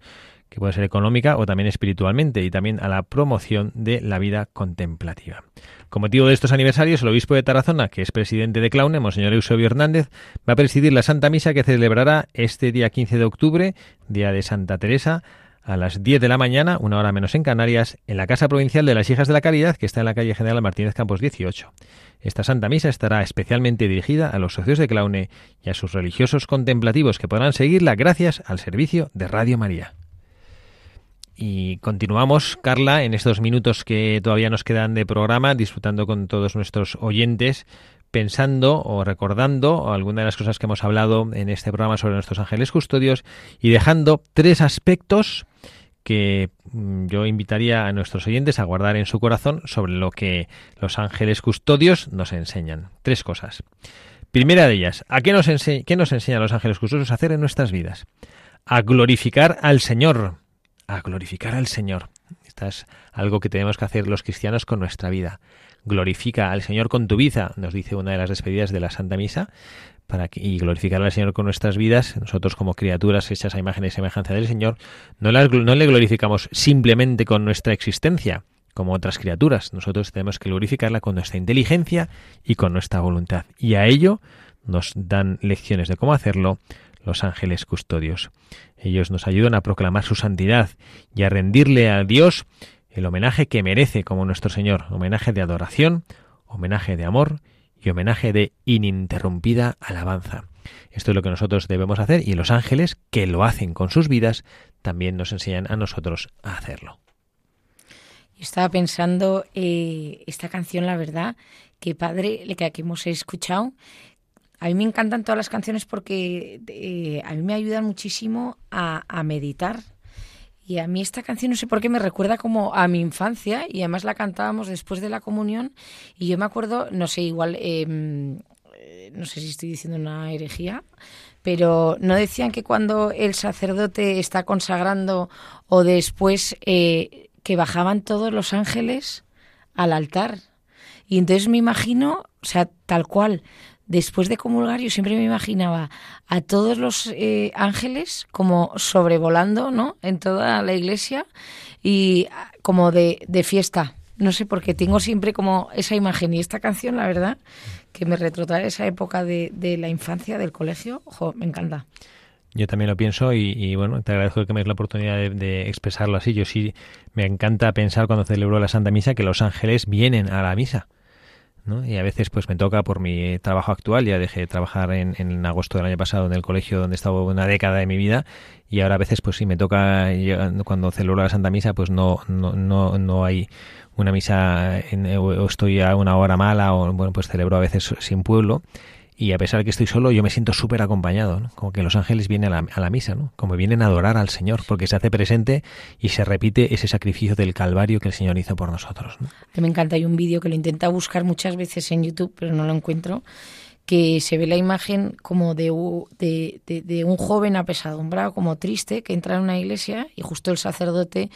que 0.50 0.60
puede 0.60 0.74
ser 0.74 0.84
económica 0.84 1.38
o 1.38 1.46
también 1.46 1.68
espiritualmente, 1.68 2.44
y 2.44 2.52
también 2.52 2.80
a 2.82 2.88
la 2.88 3.04
promoción 3.04 3.72
de 3.76 4.02
la 4.02 4.20
vida 4.20 4.48
contemplativa. 4.52 5.44
Con 5.90 6.02
motivo 6.02 6.28
de 6.28 6.34
estos 6.34 6.52
aniversarios, 6.52 7.02
el 7.02 7.08
obispo 7.08 7.36
de 7.36 7.44
Tarazona, 7.44 7.90
que 7.90 8.02
es 8.02 8.12
presidente 8.12 8.60
de 8.60 8.70
Claune, 8.70 9.00
Monseñor 9.00 9.34
Eusebio 9.34 9.66
Hernández, 9.66 10.10
va 10.48 10.54
a 10.54 10.56
presidir 10.56 10.94
la 10.94 11.04
Santa 11.04 11.30
Misa 11.30 11.54
que 11.54 11.64
celebrará 11.64 12.28
este 12.34 12.72
día 12.72 12.90
15 12.90 13.18
de 13.18 13.26
octubre, 13.26 13.76
día 14.08 14.32
de 14.32 14.42
Santa 14.42 14.78
Teresa, 14.78 15.24
a 15.64 15.78
las 15.78 16.02
10 16.02 16.22
de 16.22 16.28
la 16.28 16.38
mañana, 16.38 16.78
una 16.80 16.98
hora 16.98 17.12
menos 17.12 17.36
en 17.36 17.44
Canarias, 17.44 17.98
en 18.08 18.18
la 18.18 18.28
Casa 18.28 18.48
Provincial 18.48 18.86
de 18.86 18.96
las 18.96 19.10
Hijas 19.10 19.28
de 19.28 19.34
la 19.34 19.42
Caridad, 19.42 19.76
que 19.76 19.86
está 19.86 20.02
en 20.02 20.06
la 20.06 20.16
calle 20.16 20.34
General 20.34 20.62
Martínez 20.62 20.96
Campos 20.96 21.20
18. 21.20 21.72
Esta 22.22 22.44
Santa 22.44 22.70
Misa 22.70 22.90
estará 22.90 23.22
especialmente 23.22 23.88
dirigida 23.88 24.30
a 24.30 24.40
los 24.40 24.56
socios 24.56 24.80
de 24.80 24.88
Claune 24.88 25.30
y 25.64 25.70
a 25.70 25.74
sus 25.74 25.94
religiosos 25.94 26.48
contemplativos 26.48 27.20
que 27.20 27.28
podrán 27.28 27.54
seguirla 27.54 27.96
gracias 27.96 28.42
al 28.46 28.60
servicio 28.60 29.12
de 29.14 29.28
Radio 29.28 29.58
María. 29.58 29.94
Y 31.42 31.78
continuamos, 31.78 32.58
Carla, 32.62 33.06
en 33.06 33.14
estos 33.14 33.40
minutos 33.40 33.86
que 33.86 34.20
todavía 34.22 34.50
nos 34.50 34.66
quedan 34.66 34.94
de 34.94 35.06
programa, 35.06 35.56
disfrutando 35.56 36.06
con 36.06 36.28
todos 36.28 36.58
nuestros 36.58 36.98
oyentes, 37.00 37.66
pensando 38.12 38.82
o 38.82 39.06
recordando 39.06 39.94
algunas 39.94 40.24
de 40.24 40.26
las 40.26 40.36
cosas 40.36 40.60
que 40.60 40.66
hemos 40.66 40.84
hablado 40.84 41.30
en 41.32 41.48
este 41.48 41.72
programa 41.72 41.96
sobre 41.96 42.16
nuestros 42.16 42.40
ángeles 42.40 42.74
custodios 42.74 43.24
y 43.62 43.70
dejando 43.70 44.22
tres 44.34 44.60
aspectos 44.60 45.46
que 46.04 46.50
mm, 46.74 47.08
yo 47.08 47.26
invitaría 47.26 47.88
a 47.88 47.94
nuestros 47.94 48.28
oyentes 48.28 48.60
a 48.60 48.66
guardar 48.66 48.98
en 48.98 49.06
su 49.06 49.22
corazón 49.22 49.62
sobre 49.64 49.94
lo 49.94 50.12
que 50.12 50.50
los 50.82 51.00
ángeles 51.00 51.42
custodios 51.42 52.12
nos 52.12 52.34
enseñan. 52.34 52.90
Tres 53.02 53.24
cosas. 53.24 53.64
Primera 54.32 54.68
de 54.68 54.74
ellas, 54.74 55.06
¿a 55.08 55.22
qué 55.22 55.32
nos, 55.32 55.48
qué 55.48 55.96
nos 55.96 56.12
enseñan 56.12 56.42
los 56.42 56.52
ángeles 56.52 56.80
custodios 56.80 57.12
a 57.12 57.14
hacer 57.14 57.32
en 57.32 57.40
nuestras 57.40 57.72
vidas? 57.72 58.08
A 58.66 58.82
glorificar 58.82 59.58
al 59.62 59.80
Señor. 59.80 60.49
A 60.90 61.02
glorificar 61.02 61.54
al 61.54 61.68
Señor. 61.68 62.10
Esto 62.46 62.66
es 62.66 62.88
algo 63.14 63.40
que 63.40 63.50
tenemos 63.50 63.78
que 63.78 63.86
hacer 63.86 64.08
los 64.08 64.24
cristianos 64.24 64.66
con 64.66 64.80
nuestra 64.80 65.12
vida 65.12 65.40
glorifica 65.86 66.52
al 66.52 66.62
Señor 66.62 66.90
con 66.90 67.08
tu 67.08 67.16
vida, 67.16 67.54
nos 67.56 67.74
dice 67.74 67.96
una 67.96 68.12
de 68.12 68.18
las 68.18 68.30
despedidas 68.30 68.72
de 68.72 68.80
la 68.80 68.90
Santa 68.90 69.18
Misa, 69.18 69.50
para 70.08 70.28
que, 70.28 70.42
y 70.42 70.58
glorificar 70.58 71.02
al 71.02 71.12
Señor 71.12 71.34
con 71.34 71.46
nuestras 71.46 71.78
vidas, 71.78 72.18
nosotros 72.18 72.56
como 72.56 72.74
criaturas 72.74 73.30
hechas 73.32 73.56
a 73.56 73.60
imagen 73.60 73.86
y 73.86 73.92
semejanza 73.92 74.34
del 74.34 74.48
Señor, 74.48 74.78
no, 75.20 75.32
no 75.32 75.76
le 75.76 75.88
glorificamos 75.88 76.50
simplemente 76.52 77.26
con 77.26 77.46
nuestra 77.46 77.74
existencia, 77.74 78.44
como 78.74 78.94
otras 78.94 79.20
criaturas. 79.20 79.74
Nosotros 79.74 80.12
tenemos 80.12 80.40
que 80.40 80.50
glorificarla 80.50 81.02
con 81.02 81.16
nuestra 81.16 81.38
inteligencia 81.38 82.10
y 82.44 82.56
con 82.56 82.74
nuestra 82.74 83.02
voluntad. 83.02 83.46
Y 83.58 83.76
a 83.76 83.86
ello 83.86 84.22
nos 84.66 84.94
dan 84.96 85.38
lecciones 85.42 85.88
de 85.88 85.98
cómo 85.98 86.14
hacerlo 86.14 86.60
los 87.10 87.24
ángeles 87.24 87.66
custodios. 87.66 88.32
Ellos 88.78 89.12
nos 89.12 89.28
ayudan 89.28 89.56
a 89.56 89.62
proclamar 89.62 90.04
su 90.04 90.16
santidad 90.16 90.70
y 91.14 91.24
a 91.24 91.30
rendirle 91.30 91.90
a 91.90 92.04
Dios 92.04 92.46
el 92.90 93.06
homenaje 93.06 93.48
que 93.48 93.64
merece 93.64 94.04
como 94.04 94.26
nuestro 94.26 94.50
Señor, 94.50 94.86
homenaje 94.92 95.34
de 95.34 95.42
adoración, 95.42 96.06
homenaje 96.46 96.96
de 96.96 97.06
amor 97.06 97.42
y 97.82 97.90
homenaje 97.90 98.32
de 98.32 98.54
ininterrumpida 98.66 99.78
alabanza. 99.80 100.46
Esto 100.92 101.12
es 101.12 101.16
lo 101.16 101.22
que 101.22 101.30
nosotros 101.30 101.68
debemos 101.68 102.00
hacer 102.00 102.28
y 102.28 102.34
los 102.34 102.52
ángeles 102.52 102.98
que 103.10 103.28
lo 103.28 103.44
hacen 103.44 103.74
con 103.74 103.90
sus 103.90 104.08
vidas 104.08 104.44
también 104.82 105.18
nos 105.18 105.32
enseñan 105.32 105.66
a 105.70 105.76
nosotros 105.76 106.30
a 106.44 106.58
hacerlo. 106.58 107.00
Estaba 108.38 108.70
pensando 108.70 109.44
eh, 109.54 110.24
esta 110.28 110.48
canción, 110.48 110.86
la 110.86 110.96
verdad, 110.96 111.36
que 111.80 111.96
padre, 111.96 112.46
que 112.56 112.72
que 112.72 112.82
hemos 112.82 113.06
escuchado, 113.08 113.74
a 114.60 114.68
mí 114.68 114.76
me 114.76 114.84
encantan 114.84 115.24
todas 115.24 115.38
las 115.38 115.50
canciones 115.50 115.86
porque 115.86 116.62
eh, 116.68 117.22
a 117.26 117.34
mí 117.34 117.42
me 117.42 117.54
ayudan 117.54 117.86
muchísimo 117.86 118.58
a, 118.72 119.04
meditar 119.24 119.80
y 120.66 120.80
a 120.80 120.88
mí 120.88 121.02
esta 121.02 121.24
canción 121.24 121.52
no 121.52 121.58
sé 121.58 121.66
por 121.66 121.82
qué 121.82 121.90
me 121.90 122.00
recuerda 122.00 122.38
como 122.38 122.76
a 122.76 122.88
mi 122.88 123.00
infancia 123.00 123.66
y 123.68 123.80
además 123.80 124.04
la 124.04 124.16
cantábamos 124.16 124.68
después 124.68 125.02
de 125.02 125.10
la 125.10 125.22
comunión 125.22 125.74
y 126.18 126.28
yo 126.28 126.38
me 126.38 126.46
acuerdo, 126.46 126.90
no 126.92 127.08
sé, 127.08 127.22
igual, 127.22 127.58
em, 127.60 128.40
eh, 128.76 129.12
no 129.14 129.26
sé 129.26 129.40
si 129.40 129.50
estoy 129.50 129.70
diciendo 129.70 129.98
una 129.98 130.32
herejía, 130.32 130.84
pero 131.42 131.98
no 132.02 132.16
decían 132.16 132.52
que 132.52 132.64
cuando 132.64 133.12
el 133.12 133.34
sacerdote 133.34 134.20
está 134.20 134.44
consagrando 134.44 135.30
o 135.68 135.84
después 135.84 136.58
eh, 136.66 137.30
que 137.44 137.56
bajaban 137.56 138.02
todos 138.02 138.34
los 138.34 138.54
ángeles 138.54 139.24
al 139.74 139.94
altar. 139.94 140.40
Y 141.08 141.18
entonces 141.18 141.48
me 141.48 141.58
imagino, 141.58 142.26
o 142.42 142.46
sea, 142.46 142.70
tal 142.86 143.08
cual, 143.08 143.42
después 143.90 144.30
de 144.30 144.38
comulgar 144.38 144.80
yo 144.80 144.90
siempre 144.90 145.18
me 145.18 145.24
imaginaba 145.24 145.90
a 146.28 146.40
todos 146.42 146.78
los 146.78 147.08
eh, 147.08 147.52
ángeles 147.56 148.28
como 148.32 148.72
sobrevolando, 148.78 149.72
¿no? 149.72 149.98
En 150.02 150.20
toda 150.20 150.62
la 150.62 150.74
iglesia 150.74 151.26
y 151.84 152.28
ah, 152.32 152.52
como 152.62 152.92
de, 152.92 153.20
fiesta. 153.44 153.96
No 154.18 154.32
sé, 154.32 154.46
porque 154.46 154.74
tengo 154.74 155.00
siempre 155.00 155.34
como 155.34 155.70
esa 155.74 155.96
imagen 155.96 156.34
y 156.34 156.40
esta 156.40 156.60
canción, 156.60 156.98
la 156.98 157.08
verdad, 157.08 157.38
que 157.92 158.06
me 158.06 158.16
retrotrae 158.16 158.68
esa 158.68 158.86
época 158.86 159.24
de, 159.24 159.78
la 159.80 159.88
infancia, 159.88 160.38
del 160.38 160.52
colegio, 160.52 161.02
ojo, 161.06 161.34
me 161.36 161.46
encanta. 161.46 161.86
Yo 162.54 162.68
también 162.68 162.90
lo 162.90 162.98
pienso 162.98 163.32
y, 163.32 163.76
bueno, 163.76 164.02
te 164.02 164.12
agradezco 164.12 164.46
que 164.46 164.54
me 164.54 164.60
des 164.60 164.68
la 164.68 164.74
oportunidad 164.74 165.16
de, 165.16 165.30
de, 165.30 165.70
expresarlo 165.70 166.18
así. 166.18 166.34
Yo 166.34 166.46
sí 166.46 166.74
me 167.14 167.26
encanta 167.26 167.72
pensar 167.72 168.08
cuando 168.08 168.26
celebro 168.26 168.60
la 168.60 168.68
Santa 168.68 168.92
Misa 168.92 169.16
que 169.16 169.24
los 169.24 169.42
ángeles 169.42 169.86
vienen 169.86 170.30
a 170.30 170.44
la 170.44 170.56
misa. 170.56 170.88
Y 171.86 171.98
a 171.98 172.04
veces 172.04 172.30
pues 172.30 172.50
me 172.50 172.56
toca 172.56 172.84
por 172.84 173.00
mi 173.00 173.40
trabajo 173.40 173.72
actual, 173.72 174.06
ya 174.06 174.18
dejé 174.20 174.42
de 174.42 174.48
trabajar 174.48 174.92
en, 174.92 175.16
en 175.18 175.46
agosto 175.46 175.78
del 175.78 175.88
año 175.88 175.98
pasado 175.98 176.26
en 176.26 176.34
el 176.34 176.42
colegio 176.42 176.80
donde 176.80 176.96
he 176.96 176.96
estado 176.96 177.24
una 177.26 177.48
década 177.48 177.78
de 177.78 177.86
mi 177.86 177.98
vida 177.98 178.26
y 178.70 178.82
ahora 178.82 178.96
a 178.96 178.98
veces 179.00 179.22
pues 179.22 179.38
sí 179.38 179.46
me 179.46 179.58
toca 179.58 180.10
cuando 180.64 180.92
celebro 180.92 181.24
la 181.24 181.30
Santa 181.30 181.50
Misa 181.50 181.74
pues 181.74 181.90
no 181.90 182.20
no 182.28 182.54
no, 182.54 182.98
no 182.98 183.26
hay 183.26 183.50
una 183.96 184.12
misa 184.12 184.82
o 185.18 185.46
estoy 185.46 185.82
a 185.82 185.96
una 185.96 186.16
hora 186.18 186.38
mala 186.38 186.74
o 186.74 186.94
bueno 186.94 187.12
pues 187.12 187.28
celebro 187.28 187.58
a 187.58 187.60
veces 187.60 187.96
sin 188.00 188.24
pueblo 188.24 188.62
y 189.20 189.34
a 189.34 189.38
pesar 189.38 189.60
de 189.60 189.66
que 189.66 189.72
estoy 189.72 189.86
solo, 189.86 190.12
yo 190.12 190.24
me 190.24 190.30
siento 190.30 190.54
súper 190.54 190.82
acompañado, 190.82 191.52
como 191.56 191.74
que 191.74 191.84
los 191.84 191.98
ángeles 191.98 192.30
vienen 192.30 192.54
a 192.54 192.80
la, 192.80 192.90
misa, 192.90 193.16
¿no? 193.16 193.34
como 193.36 193.58
vienen 193.58 193.82
a 193.82 193.88
adorar 193.88 194.16
al 194.16 194.30
Señor, 194.30 194.62
porque 194.66 194.88
se 194.88 194.96
hace 194.96 195.12
presente 195.12 195.62
y 196.00 196.08
se 196.08 196.24
repite 196.24 196.74
ese 196.74 196.88
sacrificio 196.88 197.36
del 197.36 197.54
Calvario 197.54 198.00
que 198.00 198.08
el 198.08 198.14
Señor 198.14 198.38
hizo 198.38 198.56
por 198.56 198.72
nosotros. 198.72 199.18
¿no? 199.20 199.28
me 199.62 199.68
encanta, 199.68 199.98
hay 199.98 200.06
un 200.06 200.16
vídeo 200.16 200.40
que 200.40 200.48
lo 200.48 200.56
intenta 200.56 200.88
buscar 200.88 201.26
muchas 201.26 201.58
veces 201.58 201.92
en 201.92 202.06
YouTube, 202.06 202.34
pero 202.34 202.54
no 202.54 202.64
lo 202.64 202.74
encuentro, 202.74 203.22
que 203.90 204.22
se 204.22 204.38
ve 204.38 204.46
la 204.46 204.56
imagen 204.56 205.18
como 205.22 205.56
de, 205.56 205.72
de, 206.20 207.04
un 207.04 207.18
joven 207.18 207.56
apesadumbrado, 207.56 208.36
como 208.36 208.56
triste, 208.56 209.02
que 209.02 209.14
entra 209.14 209.36
en 209.36 209.42
una 209.42 209.58
iglesia 209.58 210.08
y 210.16 210.22
justo 210.22 210.52
el 210.52 210.60
sacerdote 210.60 211.32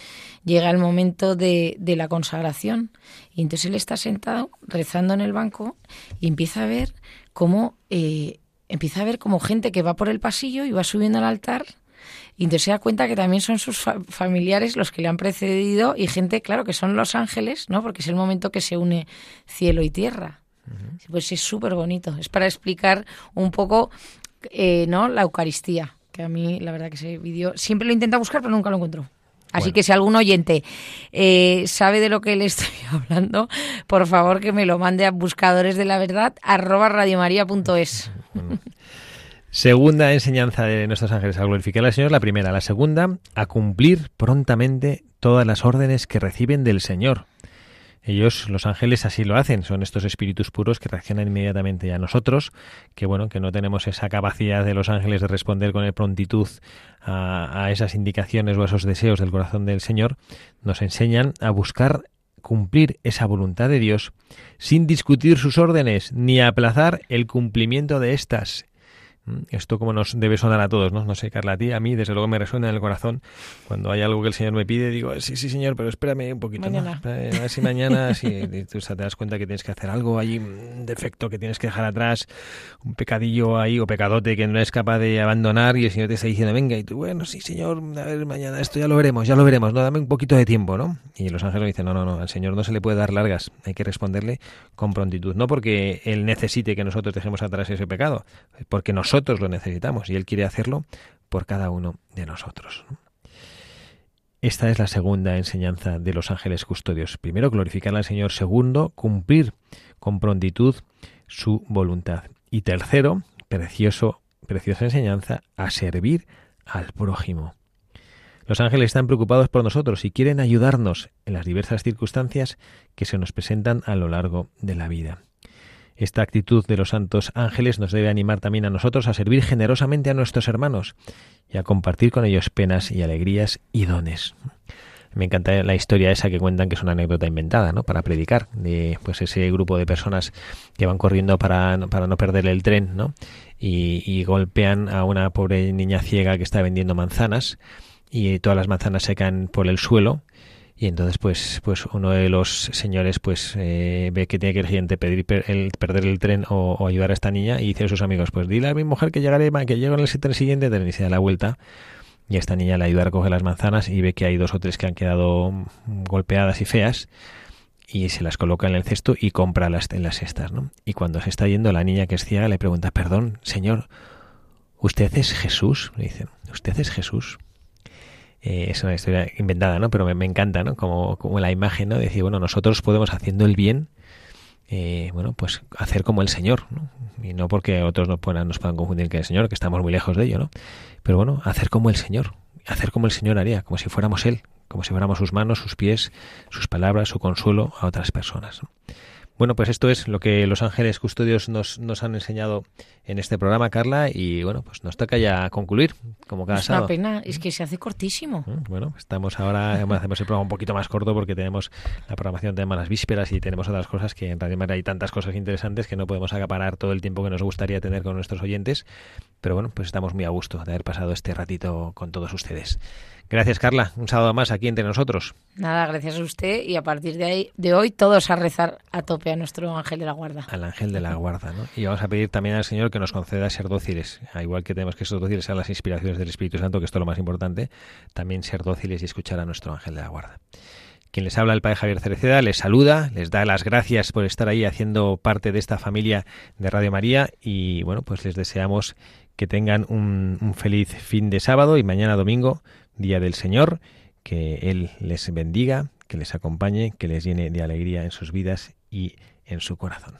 llega 0.45 0.69
al 0.69 0.77
momento 0.77 1.36
de, 1.36 1.75
la 1.79 2.07
consagración. 2.07 2.91
Y 3.34 3.41
entonces 3.41 3.65
él 3.65 3.73
está 3.73 3.97
sentado 3.97 4.51
rezando 4.61 5.15
en 5.15 5.21
el 5.21 5.34
banco 5.34 5.77
y 6.19 6.27
empieza 6.27 6.63
a 6.63 6.67
ver 6.67 6.93
cómo, 7.34 7.75
eh, 7.89 8.39
empieza 8.69 9.01
a 9.01 9.05
ver 9.05 9.19
como 9.19 9.39
gente 9.39 9.71
que 9.71 9.81
va 9.81 9.95
por 9.95 10.09
el 10.09 10.19
pasillo 10.19 10.65
y 10.65 10.71
va 10.71 10.84
subiendo 10.84 11.19
al 11.19 11.25
altar 11.25 11.65
y 12.38 12.45
entonces 12.45 12.63
se 12.63 12.71
da 12.71 12.79
cuenta 12.79 13.07
que 13.07 13.15
también 13.15 13.41
son 13.41 13.59
sus 13.59 13.86
familiares 14.09 14.75
los 14.75 14.91
que 14.91 15.01
le 15.01 15.07
han 15.07 15.17
precedido 15.17 15.93
y 15.95 16.07
gente, 16.07 16.41
claro, 16.41 16.63
que 16.63 16.73
son 16.73 16.95
los 16.95 17.15
ángeles, 17.15 17.69
¿no? 17.69 17.84
Porque 17.84 18.01
es 18.01 18.07
el 18.07 18.15
momento 18.15 18.51
que 18.51 18.61
se 18.61 18.77
une 18.77 19.07
cielo 19.45 19.84
y 19.84 19.89
tierra. 19.89 20.39
Pues 21.09 21.31
es 21.31 21.41
súper 21.41 21.75
bonito. 21.75 22.15
Es 22.19 22.29
para 22.29 22.45
explicar 22.45 23.05
un 23.36 23.51
poco, 23.51 23.91
eh, 24.49 24.86
¿no? 24.88 25.09
La 25.09 25.23
Eucaristía. 25.23 25.95
Que 26.11 26.23
a 26.23 26.29
mí, 26.29 26.59
la 26.59 26.71
verdad, 26.71 26.89
que 26.89 26.95
ese 26.95 27.17
vídeo 27.17 27.53
siempre 27.55 27.88
lo 27.88 27.93
intenta 27.93 28.17
buscar, 28.17 28.41
pero 28.41 28.51
nunca 28.51 28.69
lo 28.69 28.77
encuentro. 28.77 29.07
Así 29.54 29.72
que 29.72 29.84
si 29.84 29.91
algún 29.91 30.16
oyente 30.16 30.64
eh, 31.12 31.64
sabe 31.68 31.99
de 31.99 32.10
lo 32.10 32.20
que 32.20 32.36
le 32.36 32.45
estoy 32.45 32.68
hablando, 32.91 33.47
por 33.88 34.08
favor 34.08 34.39
que 34.39 34.51
me 34.51 34.66
lo 34.66 34.80
mande 34.80 35.06
a 35.06 35.12
buscadores 35.12 35.78
de 35.78 35.86
la 35.86 35.99
verdad 35.99 36.34
arroba 36.41 36.89
radiomaria.es. 36.89 38.12
Segunda 39.51 40.12
enseñanza 40.14 40.66
de 40.66 40.88
nuestros 40.88 41.12
ángeles 41.12 41.38
a 41.38 41.45
glorificar 41.45 41.86
al 41.86 41.93
Señor. 41.93 42.12
La 42.12 42.20
primera. 42.20 42.51
La 42.51 42.62
segunda, 42.62 43.20
a 43.36 43.45
cumplir 43.45 44.10
prontamente 44.18 45.04
todas 45.20 45.45
las 45.45 45.64
órdenes 45.64 46.08
que 46.08 46.20
reciben 46.20 46.64
del 46.64 46.82
Señor. 46.82 47.28
Ellos, 48.04 48.49
los 48.49 48.66
ángeles, 48.66 49.06
así 49.06 49.24
lo 49.24 49.38
hacen. 49.38 49.64
Son 49.64 49.82
estos 49.82 50.04
espíritus 50.04 50.51
puros 50.51 50.80
que 50.80 50.89
reaccionan 50.89 51.28
inmediatamente 51.28 51.93
a 51.93 51.97
nosotros, 51.97 52.51
que 52.95 53.06
bueno, 53.06 53.30
que 53.30 53.39
no 53.39 53.51
tenemos 53.51 53.88
esa 53.88 54.10
capacidad 54.10 54.66
de 54.66 54.74
los 54.74 54.89
ángeles 54.89 55.22
de 55.22 55.28
responder 55.28 55.72
con 55.72 55.89
prontitud 55.93 56.47
a, 57.01 57.64
a 57.64 57.72
esas 57.72 57.95
indicaciones 57.95 58.58
o 58.58 58.64
a 58.64 58.66
esos 58.66 58.84
deseos 58.84 59.20
del 59.20 59.32
corazón 59.32 59.66
del 59.66 59.80
Señor. 59.80 60.18
Nos 60.62 60.82
enseñan 60.82 61.34
a 61.39 61.49
buscar 61.49 62.04
cumplir 62.41 62.99
esa 63.04 63.26
voluntad 63.26 63.70
de 63.70 63.80
Dios 63.80 64.12
sin 64.58 64.86
discutir 64.86 65.38
sus 65.38 65.58
órdenes 65.58 66.12
ni 66.12 66.41
aplazar 66.41 67.01
el 67.08 67.26
cumplimiento 67.26 68.01
de 68.01 68.14
éstas 68.14 68.66
esto 69.51 69.80
como 69.80 69.93
nos 69.93 70.19
debe 70.19 70.38
sonar 70.38 70.59
a 70.59 70.67
todos, 70.67 70.91
¿no? 70.91 71.05
No 71.05 71.15
sé, 71.15 71.32
Carla, 71.32 71.53
a 71.53 71.57
ti, 71.57 71.71
a 71.71 71.80
mí, 71.80 71.95
desde 71.95 72.13
luego 72.13 72.28
me 72.28 72.38
resuena 72.39 72.67
en 72.67 72.76
el 72.76 72.82
corazón. 72.82 73.21
Cuando 73.67 73.89
hay 73.89 74.01
algo 74.01 74.21
que 74.21 74.28
el 74.28 74.34
Señor 74.34 74.51
me 74.51 74.65
pide, 74.65 74.89
digo, 74.89 75.17
sí, 75.21 75.38
sí, 75.38 75.49
Señor, 75.49 75.78
pero 75.78 75.88
espérame 75.88 76.34
un 76.34 76.39
poquito. 76.41 76.69
Mañana. 76.69 76.99
A 77.03 77.07
ver 77.07 77.49
si 77.49 77.61
mañana, 77.61 78.13
si 78.15 78.65
tú 78.69 78.80
te 78.80 78.95
das 78.95 79.15
cuenta 79.15 79.38
que 79.38 79.47
tienes 79.47 79.63
que 79.63 79.71
hacer 79.71 79.89
algo, 79.89 80.19
hay 80.19 80.39
un 80.39 80.86
defecto 80.86 81.30
que 81.30 81.39
tienes 81.39 81.57
que 81.57 81.67
dejar 81.67 81.86
atrás, 81.86 82.28
un 82.84 82.95
pecadillo 82.95 83.57
ahí 83.57 83.80
o 83.80 83.88
pecadote 83.88 84.36
que 84.36 84.45
no 84.47 84.59
es 84.59 84.71
capaz 84.71 84.99
de 84.99 85.21
abandonar 85.21 85.78
y 85.78 85.86
el 85.86 85.91
Señor 85.91 86.09
te 86.09 86.15
está 86.15 86.28
diciendo, 86.28 86.53
venga, 86.53 86.76
y 86.76 86.84
tú, 86.84 86.97
bueno, 86.97 87.24
sí, 87.24 87.39
Señor, 87.39 87.82
a 87.97 88.03
ver, 88.03 88.26
mañana 88.26 88.59
esto 88.59 88.80
ya 88.80 88.89
lo 88.89 88.97
veremos, 88.97 89.26
ya 89.26 89.38
lo 89.38 89.45
veremos, 89.45 89.74
no, 89.74 89.82
dame 89.82 89.99
un 89.99 90.07
poquito 90.07 90.36
de 90.36 90.43
tiempo, 90.43 90.78
¿no? 90.78 90.97
Y 91.15 91.30
los 91.30 91.43
ángeles 91.45 91.67
dicen, 91.67 91.86
no, 91.86 91.93
no, 91.93 92.03
no, 92.03 92.19
al 92.19 92.30
Señor 92.30 92.55
no 92.55 92.63
se 92.65 92.74
le 92.74 92.82
puede 92.82 92.97
dar 92.97 93.13
largas, 93.13 93.51
hay 93.63 93.74
que 93.74 93.86
responderle 93.86 94.41
con 94.76 94.93
prontitud, 94.93 95.34
no 95.34 95.47
porque 95.47 96.01
Él 96.03 96.26
necesite 96.26 96.76
que 96.76 96.84
nosotros 96.84 97.15
dejemos 97.15 97.41
atrás 97.41 97.69
ese 97.69 97.88
pecado, 97.88 98.26
porque 98.67 98.91
nosotros 98.91 99.12
lo 99.39 99.47
necesitamos 99.47 100.09
y 100.09 100.16
Él 100.16 100.26
quiere 100.26 100.43
hacerlo 100.43 100.86
por 101.30 101.45
cada 101.45 101.70
uno 101.70 101.95
de 102.16 102.26
nosotros. 102.26 102.86
Esta 104.41 104.70
es 104.70 104.78
la 104.78 104.88
segunda 104.88 105.38
enseñanza 105.38 105.99
de 105.99 106.14
los 106.14 106.30
ángeles 106.30 106.66
custodios. 106.66 107.18
Primero, 107.18 107.49
glorificar 107.49 107.95
al 107.95 108.03
Señor. 108.03 108.32
Segundo, 108.32 108.89
cumplir 108.89 109.53
con 109.99 110.20
prontitud 110.20 110.76
su 111.28 111.64
voluntad. 111.70 112.26
Y 112.51 112.64
tercero, 112.64 113.24
precioso, 113.47 114.22
preciosa 114.45 114.86
enseñanza, 114.86 115.43
a 115.55 115.72
servir 115.72 116.28
al 116.66 116.91
prójimo. 116.91 117.53
Los 118.45 118.59
ángeles 118.59 118.88
están 118.88 119.07
preocupados 119.07 119.47
por 119.47 119.64
nosotros 119.64 120.03
y 120.03 120.11
quieren 120.11 120.41
ayudarnos 120.41 121.09
en 121.26 121.34
las 121.34 121.45
diversas 121.45 121.84
circunstancias 121.84 122.57
que 122.95 123.05
se 123.05 123.18
nos 123.18 123.32
presentan 123.32 123.82
a 123.86 123.95
lo 123.95 124.09
largo 124.09 124.49
de 124.59 124.76
la 124.76 124.89
vida. 124.89 125.24
Esta 125.95 126.21
actitud 126.21 126.65
de 126.65 126.77
los 126.77 126.89
santos 126.89 127.31
ángeles 127.35 127.79
nos 127.79 127.91
debe 127.91 128.09
animar 128.09 128.39
también 128.39 128.65
a 128.65 128.69
nosotros 128.69 129.07
a 129.07 129.13
servir 129.13 129.43
generosamente 129.43 130.09
a 130.09 130.13
nuestros 130.13 130.47
hermanos 130.47 130.95
y 131.49 131.57
a 131.57 131.63
compartir 131.63 132.11
con 132.11 132.25
ellos 132.25 132.49
penas 132.49 132.91
y 132.91 133.03
alegrías 133.03 133.59
y 133.71 133.85
dones. 133.85 134.35
Me 135.15 135.25
encanta 135.25 135.61
la 135.61 135.75
historia 135.75 136.09
esa 136.09 136.31
que 136.31 136.39
cuentan 136.39 136.69
que 136.69 136.75
es 136.75 136.81
una 136.81 136.93
anécdota 136.93 137.27
inventada, 137.27 137.71
¿no? 137.71 137.83
Para 137.83 138.01
predicar 138.01 138.49
de 138.53 138.97
pues 139.03 139.21
ese 139.21 139.51
grupo 139.51 139.77
de 139.77 139.85
personas 139.85 140.33
que 140.75 140.87
van 140.87 140.97
corriendo 140.97 141.37
para, 141.37 141.77
para 141.89 142.07
no 142.07 142.17
perder 142.17 142.47
el 142.47 142.63
tren, 142.63 142.95
¿no? 142.95 143.13
Y, 143.59 144.03
y 144.05 144.23
golpean 144.23 144.89
a 144.89 145.03
una 145.03 145.29
pobre 145.29 145.71
niña 145.71 145.99
ciega 145.99 146.37
que 146.37 146.43
está 146.43 146.63
vendiendo 146.63 146.95
manzanas 146.95 147.59
y 148.09 148.39
todas 148.39 148.57
las 148.57 148.67
manzanas 148.67 149.03
se 149.03 149.15
caen 149.15 149.47
por 149.47 149.67
el 149.67 149.77
suelo 149.77 150.21
y 150.84 150.88
entonces 150.88 151.17
pues 151.17 151.61
pues 151.63 151.86
uno 151.86 152.09
de 152.09 152.27
los 152.27 152.69
señores 152.73 153.19
pues 153.19 153.55
eh, 153.57 154.09
ve 154.11 154.27
que 154.27 154.38
tiene 154.38 154.51
que 154.51 154.59
el 154.59 154.88
pedir 154.97 155.25
el, 155.47 155.71
perder 155.79 156.05
el 156.05 156.19
tren 156.19 156.43
o, 156.49 156.86
ayudar 156.86 157.11
a 157.11 157.13
esta 157.13 157.31
niña 157.31 157.61
y 157.61 157.67
dice 157.67 157.86
a 157.86 157.88
sus 157.88 158.01
amigos 158.01 158.31
pues 158.31 158.49
dile 158.49 158.67
a 158.67 158.73
mi 158.73 158.84
mujer 158.84 159.13
que 159.13 159.21
llegaré 159.21 159.49
que 159.65 159.79
llego 159.79 159.93
en 159.93 160.01
el 160.01 160.09
tren 160.09 160.34
siguiente 160.34 160.69
tren 160.69 160.86
y 160.86 160.91
se 160.91 161.03
da 161.03 161.09
la 161.09 161.19
vuelta 161.19 161.57
y 162.27 162.36
esta 162.36 162.57
niña 162.57 162.77
le 162.77 162.84
ayuda 162.84 163.03
a 163.03 163.05
recoger 163.05 163.31
las 163.31 163.43
manzanas 163.43 163.88
y 163.88 164.01
ve 164.01 164.11
que 164.11 164.25
hay 164.25 164.36
dos 164.36 164.53
o 164.53 164.59
tres 164.59 164.77
que 164.77 164.86
han 164.86 164.93
quedado 164.93 165.53
golpeadas 166.09 166.59
y 166.59 166.65
feas 166.65 167.07
y 167.88 168.09
se 168.09 168.21
las 168.21 168.36
coloca 168.36 168.67
en 168.67 168.75
el 168.75 168.84
cesto 168.84 169.15
y 169.17 169.31
compra 169.31 169.69
las, 169.69 169.88
en 169.89 170.03
las 170.03 170.19
cestas, 170.19 170.51
¿no? 170.51 170.71
Y 170.84 170.93
cuando 170.93 171.21
se 171.21 171.29
está 171.29 171.47
yendo, 171.47 171.71
la 171.71 171.84
niña 171.86 172.07
que 172.07 172.15
es 172.15 172.25
ciega 172.25 172.47
le 172.47 172.57
pregunta, 172.57 172.91
perdón, 172.91 173.38
señor, 173.43 173.88
¿usted 174.79 175.15
es 175.15 175.31
Jesús? 175.31 175.91
Le 175.95 176.05
dicen, 176.05 176.29
¿usted 176.51 176.77
es 176.79 176.89
Jesús? 176.89 177.38
Eh, 178.43 178.67
es 178.69 178.83
una 178.83 178.93
historia 178.93 179.31
inventada, 179.37 179.79
¿no? 179.79 179.89
Pero 179.89 180.05
me, 180.13 180.25
encanta, 180.25 180.65
¿no? 180.65 180.75
Como, 180.75 181.15
como, 181.17 181.39
la 181.39 181.49
imagen, 181.49 181.89
¿no? 181.89 181.95
De 181.95 182.05
decir, 182.05 182.23
bueno, 182.23 182.39
nosotros 182.39 182.81
podemos 182.81 183.13
haciendo 183.13 183.45
el 183.45 183.55
bien, 183.55 183.87
eh, 184.69 185.11
bueno, 185.13 185.31
pues 185.31 185.61
hacer 185.77 186.03
como 186.03 186.21
el 186.21 186.27
Señor. 186.27 186.65
Y 187.21 187.33
no 187.33 187.47
porque 187.47 187.83
otros 187.83 188.09
nos 188.09 188.19
puedan, 188.19 188.49
nos 188.49 188.59
puedan 188.59 188.75
confundir 188.75 189.07
que 189.07 189.17
el 189.17 189.23
Señor, 189.23 189.47
que 189.47 189.55
estamos 189.55 189.81
muy 189.81 189.93
lejos 189.93 190.17
de 190.17 190.25
ello, 190.25 190.39
¿no? 190.39 190.49
Pero 191.03 191.17
bueno, 191.17 191.41
hacer 191.45 191.69
como 191.69 191.89
el 191.89 191.95
Señor, 191.95 192.33
hacer 192.67 192.91
como 192.91 193.05
el 193.05 193.13
Señor 193.13 193.39
haría, 193.39 193.61
como 193.61 193.77
si 193.77 193.87
fuéramos 193.87 194.25
Él, 194.25 194.41
como 194.67 194.83
si 194.83 194.89
fuéramos 194.89 195.19
sus 195.19 195.31
manos, 195.31 195.59
sus 195.59 195.77
pies, 195.77 196.11
sus 196.49 196.67
palabras, 196.67 197.07
su 197.07 197.19
consuelo 197.19 197.73
a 197.79 197.87
otras 197.87 198.11
personas. 198.11 198.59
Bueno, 199.38 199.55
pues 199.55 199.69
esto 199.69 199.89
es 199.89 200.07
lo 200.07 200.19
que 200.19 200.45
los 200.45 200.61
ángeles 200.61 200.99
custodios 200.99 201.49
nos, 201.49 201.79
nos 201.79 202.03
han 202.03 202.13
enseñado 202.13 202.63
en 203.03 203.17
este 203.17 203.39
programa, 203.39 203.69
Carla, 203.69 204.09
y 204.13 204.43
bueno, 204.43 204.61
pues 204.61 204.84
nos 204.84 204.95
toca 204.95 205.17
ya 205.17 205.49
concluir, 205.49 205.95
como 206.27 206.45
cada 206.45 206.59
es 206.59 206.65
sábado. 206.65 206.86
una 206.86 206.88
pena, 206.88 207.21
es 207.25 207.39
que 207.39 207.51
se 207.51 207.63
hace 207.63 207.77
cortísimo. 207.77 208.43
Mm, 208.45 208.63
bueno, 208.69 208.93
estamos 208.97 209.39
ahora, 209.39 209.73
hacemos 209.73 210.19
el 210.19 210.25
programa 210.27 210.43
un 210.43 210.49
poquito 210.49 210.73
más 210.73 210.88
corto 210.88 211.13
porque 211.13 211.36
tenemos 211.36 211.71
la 212.07 212.15
programación, 212.15 212.55
de 212.55 212.65
las 212.65 212.89
vísperas 212.89 213.31
y 213.31 213.39
tenemos 213.39 213.67
otras 213.67 213.88
cosas 213.88 214.13
que 214.13 214.29
en 214.29 214.39
Radio 214.39 214.57
María 214.57 214.75
hay 214.75 214.84
tantas 214.84 215.11
cosas 215.11 215.36
interesantes 215.36 215.88
que 215.88 215.95
no 215.95 216.07
podemos 216.07 216.31
acaparar 216.34 216.77
todo 216.77 216.91
el 216.91 217.01
tiempo 217.01 217.23
que 217.23 217.29
nos 217.29 217.41
gustaría 217.41 217.81
tener 217.81 218.03
con 218.03 218.15
nuestros 218.15 218.41
oyentes, 218.41 218.86
pero 219.41 219.55
bueno, 219.55 219.71
pues 219.73 219.88
estamos 219.88 220.13
muy 220.13 220.25
a 220.25 220.29
gusto 220.29 220.59
de 220.63 220.71
haber 220.71 220.84
pasado 220.84 221.11
este 221.11 221.34
ratito 221.34 221.91
con 221.95 222.11
todos 222.11 222.34
ustedes. 222.34 222.79
Gracias, 223.30 223.57
Carla. 223.57 223.91
Un 223.95 224.07
sábado 224.07 224.34
más 224.34 224.51
aquí 224.51 224.67
entre 224.67 224.84
nosotros. 224.84 225.34
Nada, 225.55 225.88
gracias 225.88 226.19
a 226.19 226.24
usted 226.24 226.63
y 226.63 226.76
a 226.76 226.84
partir 226.84 227.17
de 227.17 227.24
ahí, 227.24 227.51
de 227.57 227.74
hoy, 227.74 227.89
todos 227.89 228.30
a 228.30 228.36
rezar 228.36 228.78
a 228.91 229.01
tope 229.01 229.32
a 229.32 229.36
nuestro 229.36 229.76
ángel 229.76 229.99
de 229.99 230.05
la 230.05 230.11
guarda. 230.11 230.45
Al 230.49 230.63
ángel 230.63 230.91
de 230.91 231.01
la 231.01 231.15
guarda, 231.15 231.51
¿no? 231.51 231.65
Y 231.76 231.86
vamos 231.86 232.01
a 232.01 232.07
pedir 232.07 232.30
también 232.30 232.55
al 232.55 232.63
Señor 232.63 232.91
que 232.91 232.99
nos 232.99 233.11
conceda 233.11 233.49
ser 233.49 233.69
dóciles, 233.69 234.21
igual 234.39 234.63
que 234.63 234.76
tenemos 234.76 234.95
que 234.95 235.05
ser 235.05 235.19
dóciles 235.19 235.49
a 235.49 235.55
las 235.55 235.69
inspiraciones 235.69 236.17
del 236.17 236.30
Espíritu 236.30 236.57
Santo, 236.57 236.80
que 236.80 236.86
esto 236.86 236.99
es 236.99 237.01
lo 237.01 237.05
más 237.05 237.17
importante, 237.17 237.69
también 238.13 238.43
ser 238.43 238.61
dóciles 238.61 239.01
y 239.01 239.05
escuchar 239.05 239.39
a 239.39 239.45
nuestro 239.45 239.74
ángel 239.74 239.95
de 239.95 240.01
la 240.01 240.09
guarda. 240.09 240.39
Quien 241.13 241.26
les 241.26 241.38
habla, 241.38 241.53
el 241.53 241.61
Padre 241.61 241.76
Javier 241.76 241.99
Cereceda, 241.99 242.41
les 242.41 242.57
saluda, 242.57 243.11
les 243.13 243.30
da 243.30 243.45
las 243.45 243.63
gracias 243.63 244.11
por 244.11 244.26
estar 244.26 244.49
ahí 244.49 244.65
haciendo 244.65 245.17
parte 245.17 245.51
de 245.51 245.59
esta 245.59 245.78
familia 245.78 246.26
de 246.57 246.71
Radio 246.71 246.89
María 246.91 247.30
y 247.39 247.84
bueno, 247.84 248.01
pues 248.01 248.26
les 248.26 248.34
deseamos 248.34 248.95
que 249.36 249.45
tengan 249.45 249.86
un, 249.89 250.39
un 250.41 250.55
feliz 250.55 250.89
fin 250.89 251.30
de 251.30 251.39
sábado 251.39 251.78
y 251.78 251.84
mañana 251.84 252.15
domingo, 252.15 252.63
Día 252.97 253.19
del 253.19 253.33
Señor, 253.33 253.79
que 254.23 254.55
Él 254.69 254.91
les 254.99 255.33
bendiga, 255.33 255.91
que 256.07 256.17
les 256.17 256.35
acompañe, 256.35 256.93
que 256.97 257.07
les 257.07 257.23
llene 257.23 257.49
de 257.49 257.63
alegría 257.63 258.03
en 258.03 258.11
sus 258.11 258.31
vidas 258.31 258.75
y 258.89 259.15
en 259.45 259.59
su 259.59 259.77
corazón. 259.77 260.19